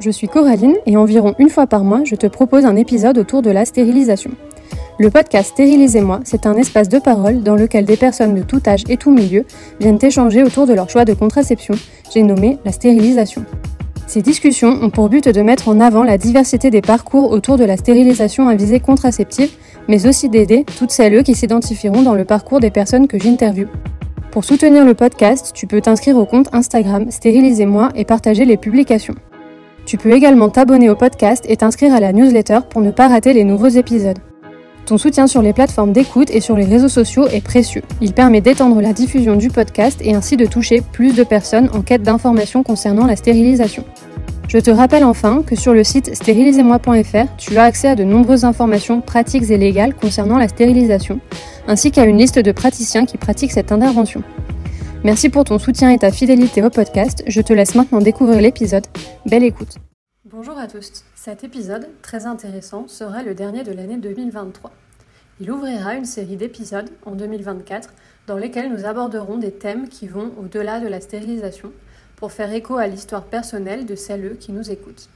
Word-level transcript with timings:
je 0.00 0.10
suis 0.10 0.28
Coraline 0.28 0.76
et 0.86 0.96
environ 0.96 1.34
une 1.38 1.50
fois 1.50 1.66
par 1.66 1.84
mois, 1.84 2.02
je 2.04 2.14
te 2.14 2.26
propose 2.26 2.64
un 2.64 2.76
épisode 2.76 3.18
autour 3.18 3.42
de 3.42 3.50
la 3.50 3.64
stérilisation. 3.64 4.30
Le 4.98 5.10
podcast 5.10 5.50
Stérilisez-moi, 5.50 6.20
c'est 6.24 6.46
un 6.46 6.54
espace 6.56 6.88
de 6.88 6.98
parole 6.98 7.42
dans 7.42 7.56
lequel 7.56 7.84
des 7.84 7.96
personnes 7.96 8.34
de 8.34 8.42
tout 8.42 8.60
âge 8.66 8.84
et 8.88 8.96
tout 8.96 9.12
milieu 9.12 9.44
viennent 9.80 9.98
échanger 10.02 10.42
autour 10.42 10.66
de 10.66 10.72
leur 10.72 10.90
choix 10.90 11.04
de 11.04 11.14
contraception. 11.14 11.74
J'ai 12.12 12.22
nommé 12.22 12.58
la 12.64 12.72
stérilisation. 12.72 13.44
Ces 14.06 14.22
discussions 14.22 14.78
ont 14.82 14.90
pour 14.90 15.08
but 15.08 15.28
de 15.28 15.42
mettre 15.42 15.68
en 15.68 15.80
avant 15.80 16.02
la 16.02 16.18
diversité 16.18 16.70
des 16.70 16.80
parcours 16.80 17.30
autour 17.30 17.58
de 17.58 17.64
la 17.64 17.76
stérilisation 17.76 18.48
à 18.48 18.54
visée 18.54 18.80
contraceptive, 18.80 19.50
mais 19.86 20.06
aussi 20.06 20.28
d'aider 20.28 20.64
toutes 20.78 20.90
celles 20.90 21.22
qui 21.22 21.34
s'identifieront 21.34 22.02
dans 22.02 22.14
le 22.14 22.24
parcours 22.24 22.60
des 22.60 22.70
personnes 22.70 23.06
que 23.06 23.18
j'interviewe. 23.18 23.68
Pour 24.30 24.44
soutenir 24.44 24.84
le 24.84 24.94
podcast, 24.94 25.52
tu 25.54 25.66
peux 25.66 25.80
t'inscrire 25.80 26.16
au 26.16 26.24
compte 26.24 26.48
Instagram 26.52 27.10
Stérilisez-moi 27.10 27.90
et 27.94 28.04
partager 28.04 28.44
les 28.44 28.56
publications. 28.56 29.14
Tu 29.88 29.96
peux 29.96 30.12
également 30.12 30.50
t'abonner 30.50 30.90
au 30.90 30.94
podcast 30.94 31.46
et 31.48 31.56
t'inscrire 31.56 31.94
à 31.94 32.00
la 32.00 32.12
newsletter 32.12 32.58
pour 32.68 32.82
ne 32.82 32.90
pas 32.90 33.08
rater 33.08 33.32
les 33.32 33.42
nouveaux 33.42 33.68
épisodes. 33.68 34.18
Ton 34.84 34.98
soutien 34.98 35.26
sur 35.26 35.40
les 35.40 35.54
plateformes 35.54 35.94
d'écoute 35.94 36.28
et 36.30 36.42
sur 36.42 36.56
les 36.56 36.66
réseaux 36.66 36.90
sociaux 36.90 37.26
est 37.26 37.40
précieux. 37.40 37.80
Il 38.02 38.12
permet 38.12 38.42
d'étendre 38.42 38.82
la 38.82 38.92
diffusion 38.92 39.34
du 39.34 39.48
podcast 39.48 39.98
et 40.04 40.14
ainsi 40.14 40.36
de 40.36 40.44
toucher 40.44 40.82
plus 40.92 41.16
de 41.16 41.24
personnes 41.24 41.70
en 41.72 41.80
quête 41.80 42.02
d'informations 42.02 42.62
concernant 42.62 43.06
la 43.06 43.16
stérilisation. 43.16 43.82
Je 44.46 44.58
te 44.58 44.70
rappelle 44.70 45.04
enfin 45.04 45.42
que 45.46 45.56
sur 45.56 45.72
le 45.72 45.84
site 45.84 46.14
stérilisez-moi.fr, 46.14 47.36
tu 47.38 47.56
as 47.56 47.62
accès 47.62 47.88
à 47.88 47.94
de 47.94 48.04
nombreuses 48.04 48.44
informations 48.44 49.00
pratiques 49.00 49.50
et 49.50 49.56
légales 49.56 49.94
concernant 49.94 50.36
la 50.36 50.48
stérilisation, 50.48 51.18
ainsi 51.66 51.92
qu'à 51.92 52.04
une 52.04 52.18
liste 52.18 52.38
de 52.38 52.52
praticiens 52.52 53.06
qui 53.06 53.16
pratiquent 53.16 53.52
cette 53.52 53.72
intervention. 53.72 54.22
Merci 55.04 55.28
pour 55.28 55.44
ton 55.44 55.60
soutien 55.60 55.90
et 55.90 55.98
ta 55.98 56.10
fidélité 56.10 56.60
au 56.60 56.70
podcast. 56.70 57.22
Je 57.28 57.40
te 57.40 57.52
laisse 57.52 57.76
maintenant 57.76 58.00
découvrir 58.00 58.40
l'épisode. 58.40 58.84
Belle 59.26 59.44
écoute. 59.44 59.76
Bonjour 60.24 60.58
à 60.58 60.66
tous. 60.66 61.04
Cet 61.14 61.44
épisode, 61.44 61.88
très 62.02 62.26
intéressant, 62.26 62.88
sera 62.88 63.22
le 63.22 63.32
dernier 63.32 63.62
de 63.62 63.70
l'année 63.70 63.98
2023. 63.98 64.72
Il 65.40 65.52
ouvrira 65.52 65.94
une 65.94 66.04
série 66.04 66.36
d'épisodes 66.36 66.90
en 67.06 67.12
2024 67.12 67.94
dans 68.26 68.36
lesquels 68.36 68.72
nous 68.72 68.86
aborderons 68.86 69.38
des 69.38 69.52
thèmes 69.52 69.88
qui 69.88 70.08
vont 70.08 70.32
au-delà 70.36 70.80
de 70.80 70.88
la 70.88 71.00
stérilisation 71.00 71.70
pour 72.16 72.32
faire 72.32 72.52
écho 72.52 72.76
à 72.76 72.88
l'histoire 72.88 73.24
personnelle 73.24 73.86
de 73.86 73.94
celles 73.94 74.36
qui 74.36 74.50
nous 74.50 74.68
écoutent. 74.68 75.08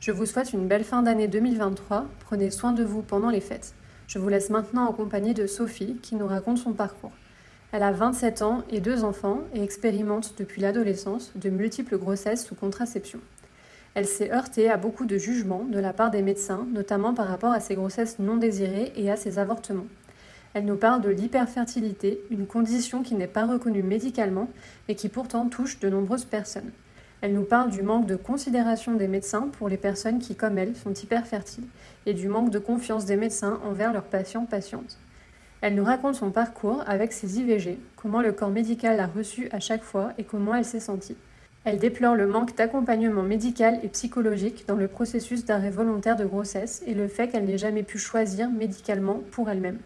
Je 0.00 0.12
vous 0.12 0.26
souhaite 0.26 0.52
une 0.52 0.68
belle 0.68 0.84
fin 0.84 1.02
d'année 1.02 1.28
2023. 1.28 2.04
Prenez 2.26 2.50
soin 2.50 2.72
de 2.72 2.84
vous 2.84 3.00
pendant 3.00 3.30
les 3.30 3.40
fêtes. 3.40 3.74
Je 4.06 4.18
vous 4.18 4.28
laisse 4.28 4.50
maintenant 4.50 4.86
en 4.86 4.92
compagnie 4.92 5.32
de 5.32 5.46
Sophie 5.46 5.96
qui 6.02 6.14
nous 6.14 6.26
raconte 6.26 6.58
son 6.58 6.74
parcours. 6.74 7.12
Elle 7.76 7.82
a 7.82 7.90
27 7.90 8.42
ans 8.42 8.62
et 8.70 8.78
deux 8.78 9.02
enfants 9.02 9.40
et 9.52 9.60
expérimente 9.60 10.34
depuis 10.38 10.62
l'adolescence 10.62 11.32
de 11.34 11.50
multiples 11.50 11.98
grossesses 11.98 12.46
sous 12.46 12.54
contraception. 12.54 13.18
Elle 13.94 14.06
s'est 14.06 14.30
heurtée 14.30 14.70
à 14.70 14.76
beaucoup 14.76 15.06
de 15.06 15.18
jugements 15.18 15.64
de 15.64 15.80
la 15.80 15.92
part 15.92 16.12
des 16.12 16.22
médecins, 16.22 16.68
notamment 16.72 17.14
par 17.14 17.26
rapport 17.26 17.50
à 17.50 17.58
ses 17.58 17.74
grossesses 17.74 18.20
non 18.20 18.36
désirées 18.36 18.92
et 18.94 19.10
à 19.10 19.16
ses 19.16 19.40
avortements. 19.40 19.88
Elle 20.52 20.66
nous 20.66 20.76
parle 20.76 21.00
de 21.00 21.08
l'hyperfertilité, 21.08 22.20
une 22.30 22.46
condition 22.46 23.02
qui 23.02 23.16
n'est 23.16 23.26
pas 23.26 23.44
reconnue 23.44 23.82
médicalement, 23.82 24.48
mais 24.86 24.94
qui 24.94 25.08
pourtant 25.08 25.48
touche 25.48 25.80
de 25.80 25.88
nombreuses 25.88 26.26
personnes. 26.26 26.70
Elle 27.22 27.32
nous 27.32 27.42
parle 27.42 27.70
du 27.70 27.82
manque 27.82 28.06
de 28.06 28.14
considération 28.14 28.94
des 28.94 29.08
médecins 29.08 29.48
pour 29.58 29.68
les 29.68 29.78
personnes 29.78 30.20
qui, 30.20 30.36
comme 30.36 30.58
elle, 30.58 30.76
sont 30.76 30.94
hyperfertiles, 30.94 31.66
et 32.06 32.14
du 32.14 32.28
manque 32.28 32.50
de 32.50 32.60
confiance 32.60 33.04
des 33.04 33.16
médecins 33.16 33.58
envers 33.64 33.92
leurs 33.92 34.04
patients-patientes. 34.04 34.96
Elle 35.64 35.76
nous 35.76 35.84
raconte 35.84 36.16
son 36.16 36.30
parcours 36.30 36.84
avec 36.86 37.14
ses 37.14 37.40
IVG, 37.40 37.78
comment 37.96 38.20
le 38.20 38.32
corps 38.32 38.50
médical 38.50 38.98
l'a 38.98 39.06
reçu 39.06 39.48
à 39.50 39.60
chaque 39.60 39.82
fois 39.82 40.12
et 40.18 40.24
comment 40.24 40.54
elle 40.54 40.66
s'est 40.66 40.78
sentie. 40.78 41.16
Elle 41.64 41.78
déplore 41.78 42.16
le 42.16 42.26
manque 42.26 42.54
d'accompagnement 42.54 43.22
médical 43.22 43.80
et 43.82 43.88
psychologique 43.88 44.66
dans 44.68 44.74
le 44.74 44.88
processus 44.88 45.46
d'arrêt 45.46 45.70
volontaire 45.70 46.16
de 46.16 46.26
grossesse 46.26 46.82
et 46.86 46.92
le 46.92 47.08
fait 47.08 47.28
qu'elle 47.28 47.46
n'ait 47.46 47.56
jamais 47.56 47.82
pu 47.82 47.96
choisir 47.96 48.50
médicalement 48.50 49.22
pour 49.30 49.48
elle-même. 49.48 49.78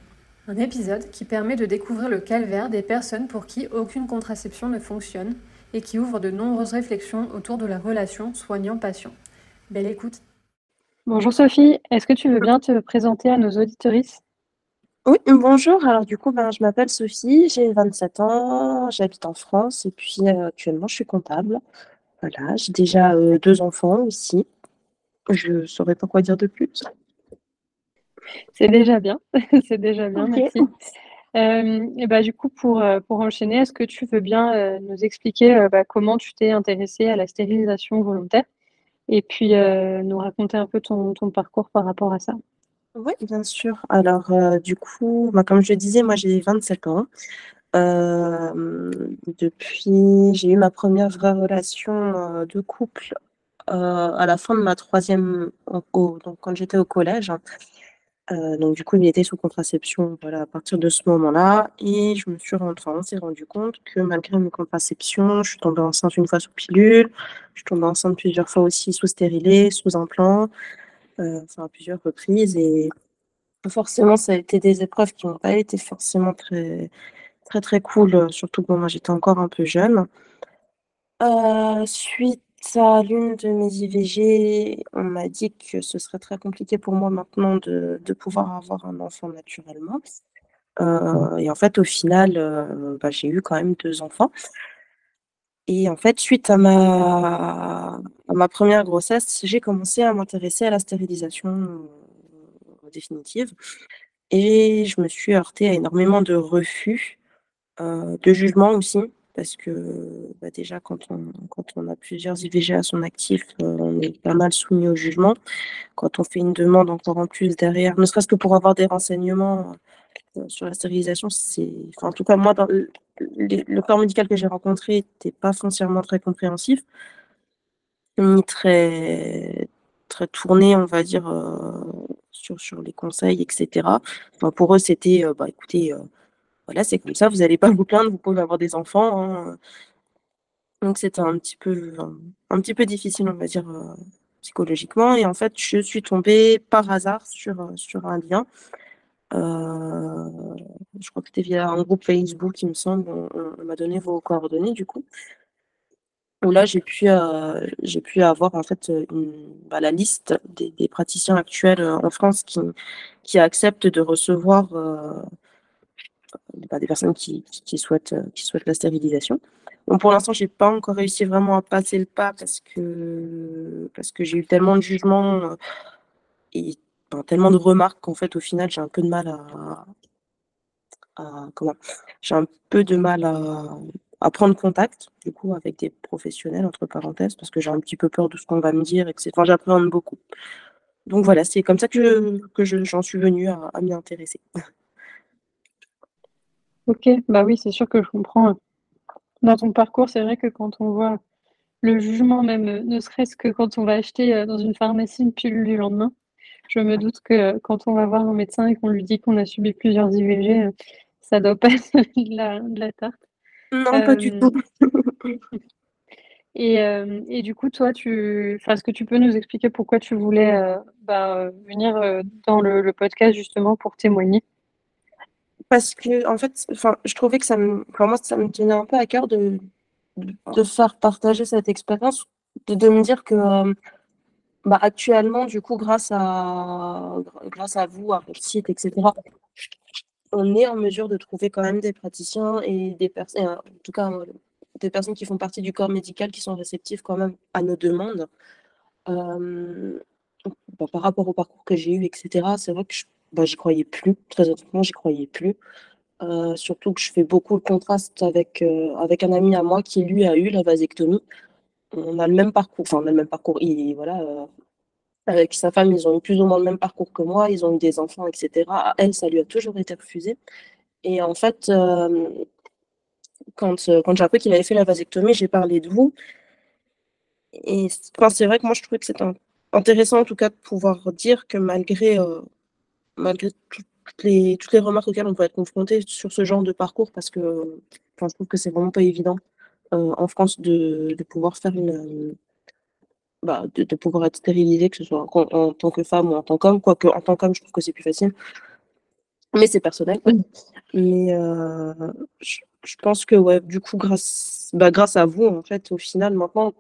Un 0.48 0.56
épisode 0.56 1.08
qui 1.12 1.24
permet 1.24 1.54
de 1.54 1.64
découvrir 1.64 2.08
le 2.08 2.18
calvaire 2.18 2.70
des 2.70 2.82
personnes 2.82 3.28
pour 3.28 3.46
qui 3.46 3.68
aucune 3.68 4.08
contraception 4.08 4.68
ne 4.68 4.80
fonctionne 4.80 5.36
et 5.74 5.80
qui 5.80 6.00
ouvre 6.00 6.18
de 6.18 6.32
nombreuses 6.32 6.72
réflexions 6.72 7.28
autour 7.32 7.56
de 7.56 7.66
la 7.66 7.78
relation 7.78 8.34
soignant-patient. 8.34 9.12
Belle 9.70 9.86
écoute. 9.86 10.22
Bonjour 11.06 11.32
Sophie, 11.32 11.78
est-ce 11.92 12.08
que 12.08 12.14
tu 12.14 12.28
veux 12.28 12.40
bien 12.40 12.58
te 12.58 12.80
présenter 12.80 13.30
à 13.30 13.38
nos 13.38 13.50
auditorices 13.50 14.22
Oui, 15.08 15.16
bonjour. 15.26 15.86
Alors 15.86 16.04
du 16.04 16.18
coup, 16.18 16.32
ben, 16.32 16.50
je 16.50 16.58
m'appelle 16.62 16.90
Sophie, 16.90 17.48
j'ai 17.48 17.72
27 17.72 18.20
ans, 18.20 18.90
j'habite 18.90 19.24
en 19.24 19.32
France 19.32 19.86
et 19.86 19.90
puis 19.90 20.20
euh, 20.28 20.48
actuellement 20.48 20.86
je 20.86 20.96
suis 20.96 21.06
comptable. 21.06 21.60
Voilà, 22.20 22.56
j'ai 22.56 22.74
déjà 22.74 23.14
euh, 23.14 23.38
deux 23.38 23.62
enfants 23.62 24.02
aussi. 24.02 24.46
Je 25.30 25.52
ne 25.52 25.66
saurais 25.66 25.94
pas 25.94 26.06
quoi 26.06 26.20
dire 26.20 26.36
de 26.36 26.46
plus. 26.46 26.84
C'est 28.52 28.68
déjà 28.68 29.00
bien, 29.00 29.18
c'est 29.66 29.78
déjà 29.78 30.10
bien, 30.10 30.26
merci. 30.26 30.60
Euh, 31.36 31.86
et 31.96 32.06
bah, 32.06 32.20
du 32.20 32.34
coup, 32.34 32.50
pour, 32.50 32.82
pour 33.06 33.20
enchaîner, 33.20 33.60
est-ce 33.60 33.72
que 33.72 33.84
tu 33.84 34.04
veux 34.04 34.20
bien 34.20 34.78
nous 34.80 35.02
expliquer 35.02 35.68
bah, 35.72 35.84
comment 35.84 36.18
tu 36.18 36.34
t'es 36.34 36.50
intéressée 36.50 37.06
à 37.06 37.16
la 37.16 37.26
stérilisation 37.26 38.02
volontaire 38.02 38.44
et 39.08 39.22
puis 39.22 39.54
nous 39.54 40.18
raconter 40.18 40.58
un 40.58 40.66
peu 40.66 40.82
ton, 40.82 41.14
ton 41.14 41.30
parcours 41.30 41.70
par 41.70 41.86
rapport 41.86 42.12
à 42.12 42.18
ça? 42.18 42.34
Oui, 42.94 43.12
bien 43.22 43.44
sûr. 43.44 43.80
Alors, 43.88 44.30
du 44.60 44.74
coup, 44.76 45.30
bah, 45.32 45.44
comme 45.44 45.60
je 45.62 45.72
disais, 45.74 46.02
moi 46.02 46.16
j'ai 46.16 46.40
27 46.40 46.86
ans. 46.86 47.06
depuis, 49.38 50.34
j'ai 50.34 50.50
eu 50.52 50.56
ma 50.56 50.70
première 50.70 51.08
vraie 51.08 51.32
relation 51.32 52.44
de 52.46 52.60
couple 52.60 53.14
à 53.66 54.24
la 54.26 54.36
fin 54.38 54.54
de 54.56 54.62
ma 54.62 54.74
troisième, 54.76 55.50
donc 55.72 55.84
quand 56.40 56.54
j'étais 56.56 56.78
au 56.78 56.84
collège. 56.84 57.32
donc 58.30 58.76
du 58.76 58.84
coup, 58.84 58.96
il 58.96 59.06
était 59.06 59.24
sous 59.24 59.36
contraception, 59.36 60.18
voilà, 60.20 60.42
à 60.42 60.46
partir 60.46 60.78
de 60.78 60.88
ce 60.90 61.02
moment-là 61.06 61.70
et 61.78 62.14
je 62.14 62.28
me 62.30 62.38
suis 62.38 62.56
enfin, 62.56 62.92
on 62.98 63.02
s'est 63.02 63.16
rendu 63.18 63.46
compte 63.46 63.76
que 63.84 64.00
malgré 64.00 64.36
mes 64.38 64.50
contraceptions, 64.50 65.42
je 65.42 65.50
suis 65.50 65.58
tombée 65.60 65.80
enceinte 65.80 66.16
une 66.18 66.26
fois 66.28 66.38
sous 66.40 66.50
pilule, 66.50 67.10
je 67.54 67.60
suis 67.60 67.64
tombée 67.64 67.84
enceinte 67.86 68.18
plusieurs 68.18 68.48
fois 68.50 68.62
aussi 68.64 68.92
sous 68.92 69.06
stérilet, 69.06 69.70
sous 69.70 69.96
implant, 69.96 70.48
enfin 71.18 71.64
à 71.64 71.68
plusieurs 71.68 72.02
reprises 72.02 72.56
et 72.56 72.88
forcément, 73.68 74.16
ça 74.16 74.32
a 74.32 74.36
été 74.36 74.60
des 74.60 74.82
épreuves 74.82 75.12
qui 75.12 75.26
n'ont 75.26 75.38
pas 75.38 75.52
été 75.56 75.78
forcément 75.78 76.32
très 76.34 76.90
très, 77.44 77.60
très 77.60 77.80
cool, 77.80 78.30
surtout 78.32 78.62
que 78.62 78.72
moi 78.72 78.88
j'étais 78.88 79.10
encore 79.10 79.38
un 79.38 79.48
peu 79.48 79.64
jeune. 79.64 80.06
suite 81.86 82.42
à 82.76 83.02
l'une 83.02 83.36
de 83.36 83.48
mes 83.48 83.72
IVG, 83.72 84.84
on 84.92 85.04
m'a 85.04 85.28
dit 85.28 85.52
que 85.52 85.80
ce 85.80 85.98
serait 85.98 86.18
très 86.18 86.38
compliqué 86.38 86.76
pour 86.78 86.94
moi 86.94 87.10
maintenant 87.10 87.56
de 87.56 88.00
de 88.04 88.12
pouvoir 88.12 88.56
avoir 88.56 88.84
un 88.86 89.00
enfant 89.00 89.28
naturellement. 89.28 90.00
et 90.80 91.50
en 91.50 91.54
fait, 91.54 91.78
au 91.78 91.84
final, 91.84 92.98
bah, 93.00 93.10
j'ai 93.10 93.28
eu 93.28 93.42
quand 93.42 93.56
même 93.56 93.74
deux 93.74 94.02
enfants. 94.02 94.30
Et 95.68 95.88
en 95.88 95.96
fait, 95.96 96.18
suite 96.18 96.48
à 96.50 96.56
ma 96.56 98.00
1 98.28 98.84
grossesse, 98.84 99.40
j'ai 99.44 99.60
commencé 99.60 100.02
à 100.02 100.12
m'intéresser 100.14 100.64
à 100.64 100.70
la 100.70 100.78
stérilisation, 100.78 101.88
définitive 102.90 103.52
et 104.30 104.86
je 104.86 104.98
me 104.98 105.08
suis 105.08 105.34
heurtée 105.34 105.68
à 105.68 105.74
énormément 105.74 106.22
de 106.22 106.34
refus, 106.34 107.18
de 107.78 108.32
jugements 108.32 108.70
aussi 108.70 109.00
parce 109.34 109.56
que, 109.56 110.32
bah, 110.40 110.48
déjà 110.50 110.80
quand 110.80 111.06
on 111.10 111.88
a 111.88 111.96
plusieurs 111.96 112.42
IVG 112.42 112.74
à 112.74 112.82
son 112.82 113.02
actif, 113.02 113.44
on 113.60 114.00
est 114.00 114.18
pas 114.22 114.32
mal 114.32 114.54
soumis 114.54 114.88
au 114.88 114.96
jugement. 114.96 115.34
Quand 115.96 116.18
on 116.18 116.24
fait 116.24 116.40
une 116.40 116.54
demande 116.54 116.88
encore 116.88 117.18
en 117.18 117.26
plus 117.26 117.56
derrière, 117.56 117.98
ne 118.00 118.06
serait-ce 118.06 118.26
que 118.26 118.36
pour 118.36 118.56
avoir 118.56 118.74
des 118.74 118.86
renseignements, 118.86 119.76
sur 120.46 120.66
la 120.66 120.72
stérilisation, 120.72 121.28
c'est 121.30 121.70
en 122.00 122.12
tout 122.12 122.24
cas 122.24 122.36
moi 122.36 122.54
dans 122.54 122.68
le 123.20 123.80
corps 123.80 123.98
médical 123.98 124.28
que 124.28 124.36
j'ai 124.36 124.46
rencontré 124.46 124.96
n'était 124.96 125.32
pas 125.32 125.52
foncièrement 125.52 126.02
très 126.02 126.20
compréhensif. 126.20 126.80
Ni 128.18 128.42
très 128.42 129.68
très 130.08 130.26
tourné, 130.26 130.74
on 130.74 130.86
va 130.86 131.02
dire, 131.02 131.24
sur 132.30 132.60
sur 132.60 132.82
les 132.82 132.92
conseils 132.92 133.42
etc. 133.42 133.86
Enfin 134.34 134.50
pour 134.50 134.74
eux, 134.74 134.78
c'était, 134.78 135.24
bah, 135.38 135.48
écoutez, 135.48 135.94
voilà, 136.66 136.84
c'est 136.84 136.98
comme 136.98 137.14
ça, 137.14 137.28
vous 137.28 137.42
allez 137.42 137.58
pas 137.58 137.70
vous 137.70 137.84
plaindre, 137.84 138.10
vous 138.10 138.18
pouvez 138.18 138.40
avoir 138.40 138.58
des 138.58 138.74
enfants, 138.74 139.22
hein, 139.22 139.58
donc 140.82 140.98
c'était 140.98 141.20
un 141.20 141.38
petit 141.38 141.56
peu 141.56 141.94
un 142.50 142.60
petit 142.60 142.74
peu 142.74 142.86
difficile, 142.86 143.28
on 143.28 143.34
va 143.34 143.46
dire, 143.46 143.64
psychologiquement 144.42 145.14
et 145.14 145.26
en 145.26 145.34
fait, 145.34 145.52
je 145.56 145.80
suis 145.80 146.02
tombée 146.02 146.58
par 146.58 146.90
hasard 146.90 147.26
sur, 147.26 147.72
sur 147.76 148.06
un 148.06 148.18
lien. 148.18 148.46
Je 149.32 151.10
crois 151.10 151.22
que 151.22 151.28
c'était 151.28 151.42
via 151.42 151.68
un 151.68 151.82
groupe 151.82 152.04
Facebook, 152.04 152.62
il 152.62 152.68
me 152.68 152.74
semble, 152.74 153.10
on 153.10 153.64
m'a 153.64 153.76
donné 153.76 153.98
vos 153.98 154.20
coordonnées 154.20 154.72
du 154.72 154.86
coup. 154.86 155.04
Où 156.44 156.52
là, 156.52 156.64
j'ai 156.66 156.80
pu, 156.80 157.08
j'ai 157.82 158.00
pu 158.00 158.22
avoir 158.22 158.54
en 158.54 158.62
fait, 158.62 158.92
bah, 159.68 159.80
la 159.80 159.90
liste 159.90 160.38
des 160.46 160.88
praticiens 160.88 161.36
actuels, 161.36 161.82
en 161.82 162.10
France 162.10 162.42
qui 162.44 162.60
qui 163.24 163.38
acceptent 163.38 163.88
de 163.88 164.00
recevoir, 164.00 164.68
bah, 166.70 166.78
des 166.78 166.86
personnes 166.86 167.14
qui 167.14 167.42
qui 167.42 167.78
souhaitent, 167.78 168.14
qui 168.34 168.44
souhaitent 168.44 168.66
la 168.66 168.74
stérilisation. 168.74 169.40
Bon, 169.88 169.96
pour 169.98 170.12
l'instant, 170.12 170.32
j'ai 170.34 170.48
pas 170.48 170.68
encore 170.70 170.96
réussi 170.96 171.24
vraiment 171.24 171.56
à 171.56 171.62
passer 171.62 171.98
le 171.98 172.04
pas 172.04 172.34
parce 172.34 172.60
que, 172.60 173.90
parce 173.94 174.12
que 174.12 174.22
j'ai 174.22 174.36
eu 174.38 174.46
tellement 174.46 174.76
de 174.76 174.82
jugements 174.82 175.56
et 176.52 176.76
tellement 177.26 177.50
de 177.50 177.56
remarques 177.56 178.00
qu'en 178.00 178.14
fait, 178.14 178.36
au 178.36 178.40
final, 178.40 178.70
j'ai 178.70 178.80
un 178.80 178.88
peu 178.88 179.02
de 179.02 179.08
mal 179.08 179.28
à, 179.28 179.86
comment 181.54 181.74
j'ai 182.20 182.34
un 182.34 182.46
peu 182.70 182.84
de 182.84 182.96
mal 182.96 183.24
à, 183.24 183.76
à, 184.20 184.30
prendre 184.30 184.54
contact 184.54 185.08
du 185.24 185.32
coup 185.32 185.54
avec 185.54 185.78
des 185.78 185.90
professionnels 185.90 186.64
entre 186.64 186.86
parenthèses 186.86 187.34
parce 187.34 187.50
que 187.50 187.60
j'ai 187.60 187.70
un 187.70 187.80
petit 187.80 187.96
peu 187.96 188.08
peur 188.08 188.28
de 188.28 188.36
ce 188.36 188.46
qu'on 188.46 188.60
va 188.60 188.72
me 188.72 188.82
dire 188.82 189.08
etc. 189.08 189.30
Enfin, 189.34 189.44
j'appréhende 189.44 189.88
beaucoup. 189.88 190.18
Donc 191.08 191.24
voilà, 191.24 191.42
c'est 191.42 191.62
comme 191.62 191.78
ça 191.78 191.88
que 191.88 192.00
je, 192.00 192.46
que 192.48 192.64
j'en 192.64 193.02
suis 193.02 193.18
venue 193.18 193.48
à, 193.48 193.70
m'y 193.82 193.92
intéresser. 193.92 194.40
Ok, 196.86 197.06
bah 197.28 197.44
oui, 197.44 197.58
c'est 197.58 197.70
sûr 197.70 197.86
que 197.86 198.02
je 198.02 198.08
comprends. 198.08 198.54
Dans 199.42 199.56
ton 199.56 199.72
parcours, 199.72 200.08
c'est 200.08 200.22
vrai 200.22 200.38
que 200.38 200.46
quand 200.46 200.80
on 200.80 200.92
voit 200.92 201.20
le 201.82 201.98
jugement, 201.98 202.42
même 202.42 202.64
ne 202.64 203.00
serait-ce 203.00 203.36
que 203.36 203.48
quand 203.48 203.76
on 203.76 203.84
va 203.84 203.92
acheter 203.92 204.34
euh, 204.34 204.46
dans 204.46 204.56
une 204.56 204.74
pharmacie 204.74 205.22
une 205.22 205.34
pilule 205.34 205.66
du 205.66 205.76
lendemain, 205.76 206.12
je 206.68 206.80
me 206.80 206.96
doute 206.96 207.20
que 207.20 207.58
quand 207.58 207.88
on 207.88 207.94
va 207.94 208.06
voir 208.06 208.22
un 208.22 208.34
médecin 208.34 208.66
et 208.66 208.76
qu'on 208.76 208.88
lui 208.88 209.02
dit 209.02 209.18
qu'on 209.18 209.36
a 209.38 209.46
subi 209.46 209.72
plusieurs 209.72 210.14
IVG, 210.14 210.70
ça 211.20 211.40
doit 211.40 211.56
pas 211.56 211.68
être 211.94 211.94
de 211.94 212.36
la, 212.36 212.60
de 212.60 212.78
la 212.78 212.92
tarte. 212.92 213.20
Non, 213.72 214.02
pas 214.04 214.16
du 214.16 214.38
tout. 214.38 214.52
et, 216.54 216.80
euh, 216.80 217.20
et, 217.28 217.42
du 217.42 217.54
coup, 217.54 217.70
toi, 217.70 217.92
tu, 217.92 218.60
est-ce 218.66 218.82
que 218.82 218.90
tu 218.90 219.04
peux 219.04 219.18
nous 219.18 219.36
expliquer 219.36 219.68
pourquoi 219.70 219.98
tu 219.98 220.14
voulais 220.14 220.54
euh, 220.54 220.76
bah, 221.02 221.50
venir 221.66 221.96
euh, 221.96 222.22
dans 222.46 222.60
le, 222.60 222.92
podcast 222.92 223.34
justement 223.34 223.76
pour 223.76 223.96
témoigner? 223.96 224.42
Parce 225.68 225.94
que, 225.94 226.26
en 226.26 226.38
fait, 226.38 226.66
je 227.04 227.14
trouvais 227.14 227.38
que 227.38 227.44
ça 227.44 227.58
me, 227.58 227.84
moi, 227.98 228.16
ça 228.22 228.36
me 228.36 228.50
tenait 228.50 228.72
un 228.72 228.86
peu 228.86 228.96
à 228.96 229.04
cœur 229.04 229.28
de, 229.28 229.58
de 230.16 230.62
faire 230.62 230.96
partager 230.96 231.44
cette 231.44 231.68
expérience, 231.68 232.26
de, 232.66 232.74
de, 232.74 232.88
me 232.88 233.02
dire 233.02 233.22
que 233.22 233.34
bah, 234.68 234.78
actuellement, 234.80 235.44
du 235.46 235.60
coup, 235.60 235.76
grâce 235.76 236.10
à, 236.12 237.16
grâce 237.46 237.76
à 237.76 237.86
vous, 237.86 238.12
à 238.12 238.20
votre 238.20 238.40
etc., 238.56 238.92
on 240.32 240.54
est 240.54 240.66
en 240.66 240.76
mesure 240.76 241.08
de 241.08 241.16
trouver 241.16 241.50
quand 241.50 241.62
même 241.62 241.80
des 241.80 241.92
praticiens 241.92 242.60
et 242.60 242.90
des 242.92 243.08
personnes, 243.08 243.46
en 243.46 243.58
tout 243.82 243.92
cas 243.92 244.10
des 244.80 244.90
personnes 244.90 245.14
qui 245.14 245.24
font 245.24 245.38
partie 245.38 245.62
du 245.62 245.72
corps 245.72 245.88
médical 245.88 246.30
qui 246.30 246.40
sont 246.40 246.54
réceptives 246.54 247.02
quand 247.02 247.16
même 247.16 247.34
à 247.54 247.62
nos 247.62 247.76
demandes. 247.76 248.28
Euh, 249.08 250.00
bah, 250.78 250.86
par 250.92 251.02
rapport 251.02 251.26
au 251.28 251.32
parcours 251.32 251.64
que 251.64 251.76
j'ai 251.76 251.92
eu, 251.92 252.04
etc., 252.04 252.46
c'est 252.58 252.72
vrai 252.72 252.84
que 252.84 252.94
je 252.94 253.04
bah, 253.32 253.44
croyais 253.56 253.84
plus. 253.84 254.16
Très 254.28 254.48
honnêtement, 254.48 254.82
j'y 254.82 254.92
croyais 254.92 255.26
plus. 255.26 255.56
Euh, 256.22 256.56
surtout 256.56 256.92
que 256.92 257.00
je 257.00 257.12
fais 257.12 257.24
beaucoup 257.24 257.54
le 257.54 257.60
contraste 257.60 258.22
avec, 258.22 258.62
euh, 258.62 258.94
avec 258.96 259.22
un 259.22 259.32
ami 259.32 259.54
à 259.56 259.62
moi 259.62 259.82
qui, 259.82 260.04
lui, 260.04 260.26
a 260.26 260.36
eu 260.36 260.50
la 260.50 260.62
vasectomie. 260.62 261.22
On 261.92 262.18
a 262.18 262.26
le 262.26 262.34
même 262.34 262.52
parcours, 262.52 262.84
enfin, 262.86 262.98
on 262.98 263.06
a 263.06 263.10
le 263.10 263.16
même 263.16 263.28
parcours. 263.28 263.58
Il, 263.60 263.94
voilà, 263.94 264.48
avec 265.28 265.54
sa 265.54 265.70
femme, 265.72 265.92
ils 265.92 266.08
ont 266.08 266.18
eu 266.18 266.20
plus 266.20 266.40
ou 266.40 266.46
moins 266.46 266.58
le 266.58 266.64
même 266.64 266.78
parcours 266.78 267.12
que 267.12 267.22
moi, 267.22 267.50
ils 267.50 267.64
ont 267.64 267.74
eu 267.74 267.78
des 267.78 267.98
enfants, 267.98 268.26
etc. 268.26 268.64
elle, 268.98 269.14
ça 269.14 269.28
lui 269.28 269.40
a 269.40 269.44
toujours 269.44 269.76
été 269.78 269.94
refusé. 269.94 270.38
Et 271.04 271.22
en 271.22 271.34
fait, 271.34 271.68
euh, 271.68 272.28
quand, 273.56 273.88
euh, 273.88 274.02
quand 274.04 274.16
j'ai 274.16 274.24
appris 274.24 274.38
qu'il 274.40 274.52
avait 274.54 274.62
fait 274.62 274.74
la 274.74 274.84
vasectomie, 274.84 275.34
j'ai 275.34 275.48
parlé 275.48 275.80
de 275.80 275.88
vous. 275.90 276.14
Et 277.52 277.88
c'est 277.90 278.46
vrai 278.46 278.58
que 278.58 278.66
moi, 278.66 278.74
je 278.74 278.82
trouvais 278.82 278.98
que 278.98 279.06
c'était 279.06 279.24
intéressant, 279.72 280.20
en 280.20 280.24
tout 280.24 280.36
cas, 280.36 280.48
de 280.50 280.54
pouvoir 280.54 281.12
dire 281.12 281.46
que 281.46 281.58
malgré, 281.58 282.18
euh, 282.18 282.40
malgré 283.16 283.50
toutes, 283.70 283.86
les, 284.24 284.56
toutes 284.58 284.72
les 284.72 284.78
remarques 284.80 285.08
auxquelles 285.08 285.26
on 285.26 285.34
peut 285.34 285.44
être 285.44 285.54
confronté 285.54 286.02
sur 286.06 286.32
ce 286.32 286.44
genre 286.44 286.62
de 286.62 286.72
parcours, 286.72 287.12
parce 287.12 287.30
que 287.30 287.80
je 288.20 288.26
trouve 288.34 288.46
que 288.46 288.56
c'est 288.56 288.70
vraiment 288.70 288.90
pas 288.90 289.02
évident 289.02 289.36
en 289.92 290.28
France 290.28 290.60
de, 290.60 291.14
de 291.16 291.24
pouvoir 291.24 291.56
faire 291.56 291.74
une 291.74 292.36
bah, 293.42 293.64
de, 293.74 293.84
de, 293.84 293.96
pouvoir 293.96 294.26
être 294.26 294.36
stérilisé, 294.36 294.90
que 294.90 294.96
ce 294.96 295.04
soit 295.04 295.24
en, 295.32 295.42
en, 295.52 295.72
tant 295.72 295.90
que 295.90 296.02
femme 296.02 296.32
ou 296.32 296.34
en 296.34 296.42
tant 296.42 296.58
qu'homme. 296.58 296.80
Quoique, 296.80 297.06
en 297.08 297.20
tant 297.20 297.36
qu'homme, 297.36 297.54
je 297.54 297.60
trouve 297.60 297.72
que 297.72 297.80
c'est 297.80 297.92
plus 297.92 298.02
facile. 298.02 298.32
Mais 299.54 299.66
c'est 299.66 299.80
personnel. 299.80 300.20
Mais 300.92 301.32
euh, 301.32 301.94
je, 302.40 302.58
je, 302.84 302.96
pense 302.96 303.24
que, 303.24 303.36
ouais, 303.36 303.60
du 303.60 303.80
coup, 303.80 303.96
grâce, 303.96 304.70
bah, 304.74 304.90
grâce 304.90 305.16
à 305.16 305.24
vous, 305.24 305.46
en 305.46 305.62
fait, 305.62 305.92
au 305.92 305.98
final, 305.98 306.34
maintenant, 306.34 306.74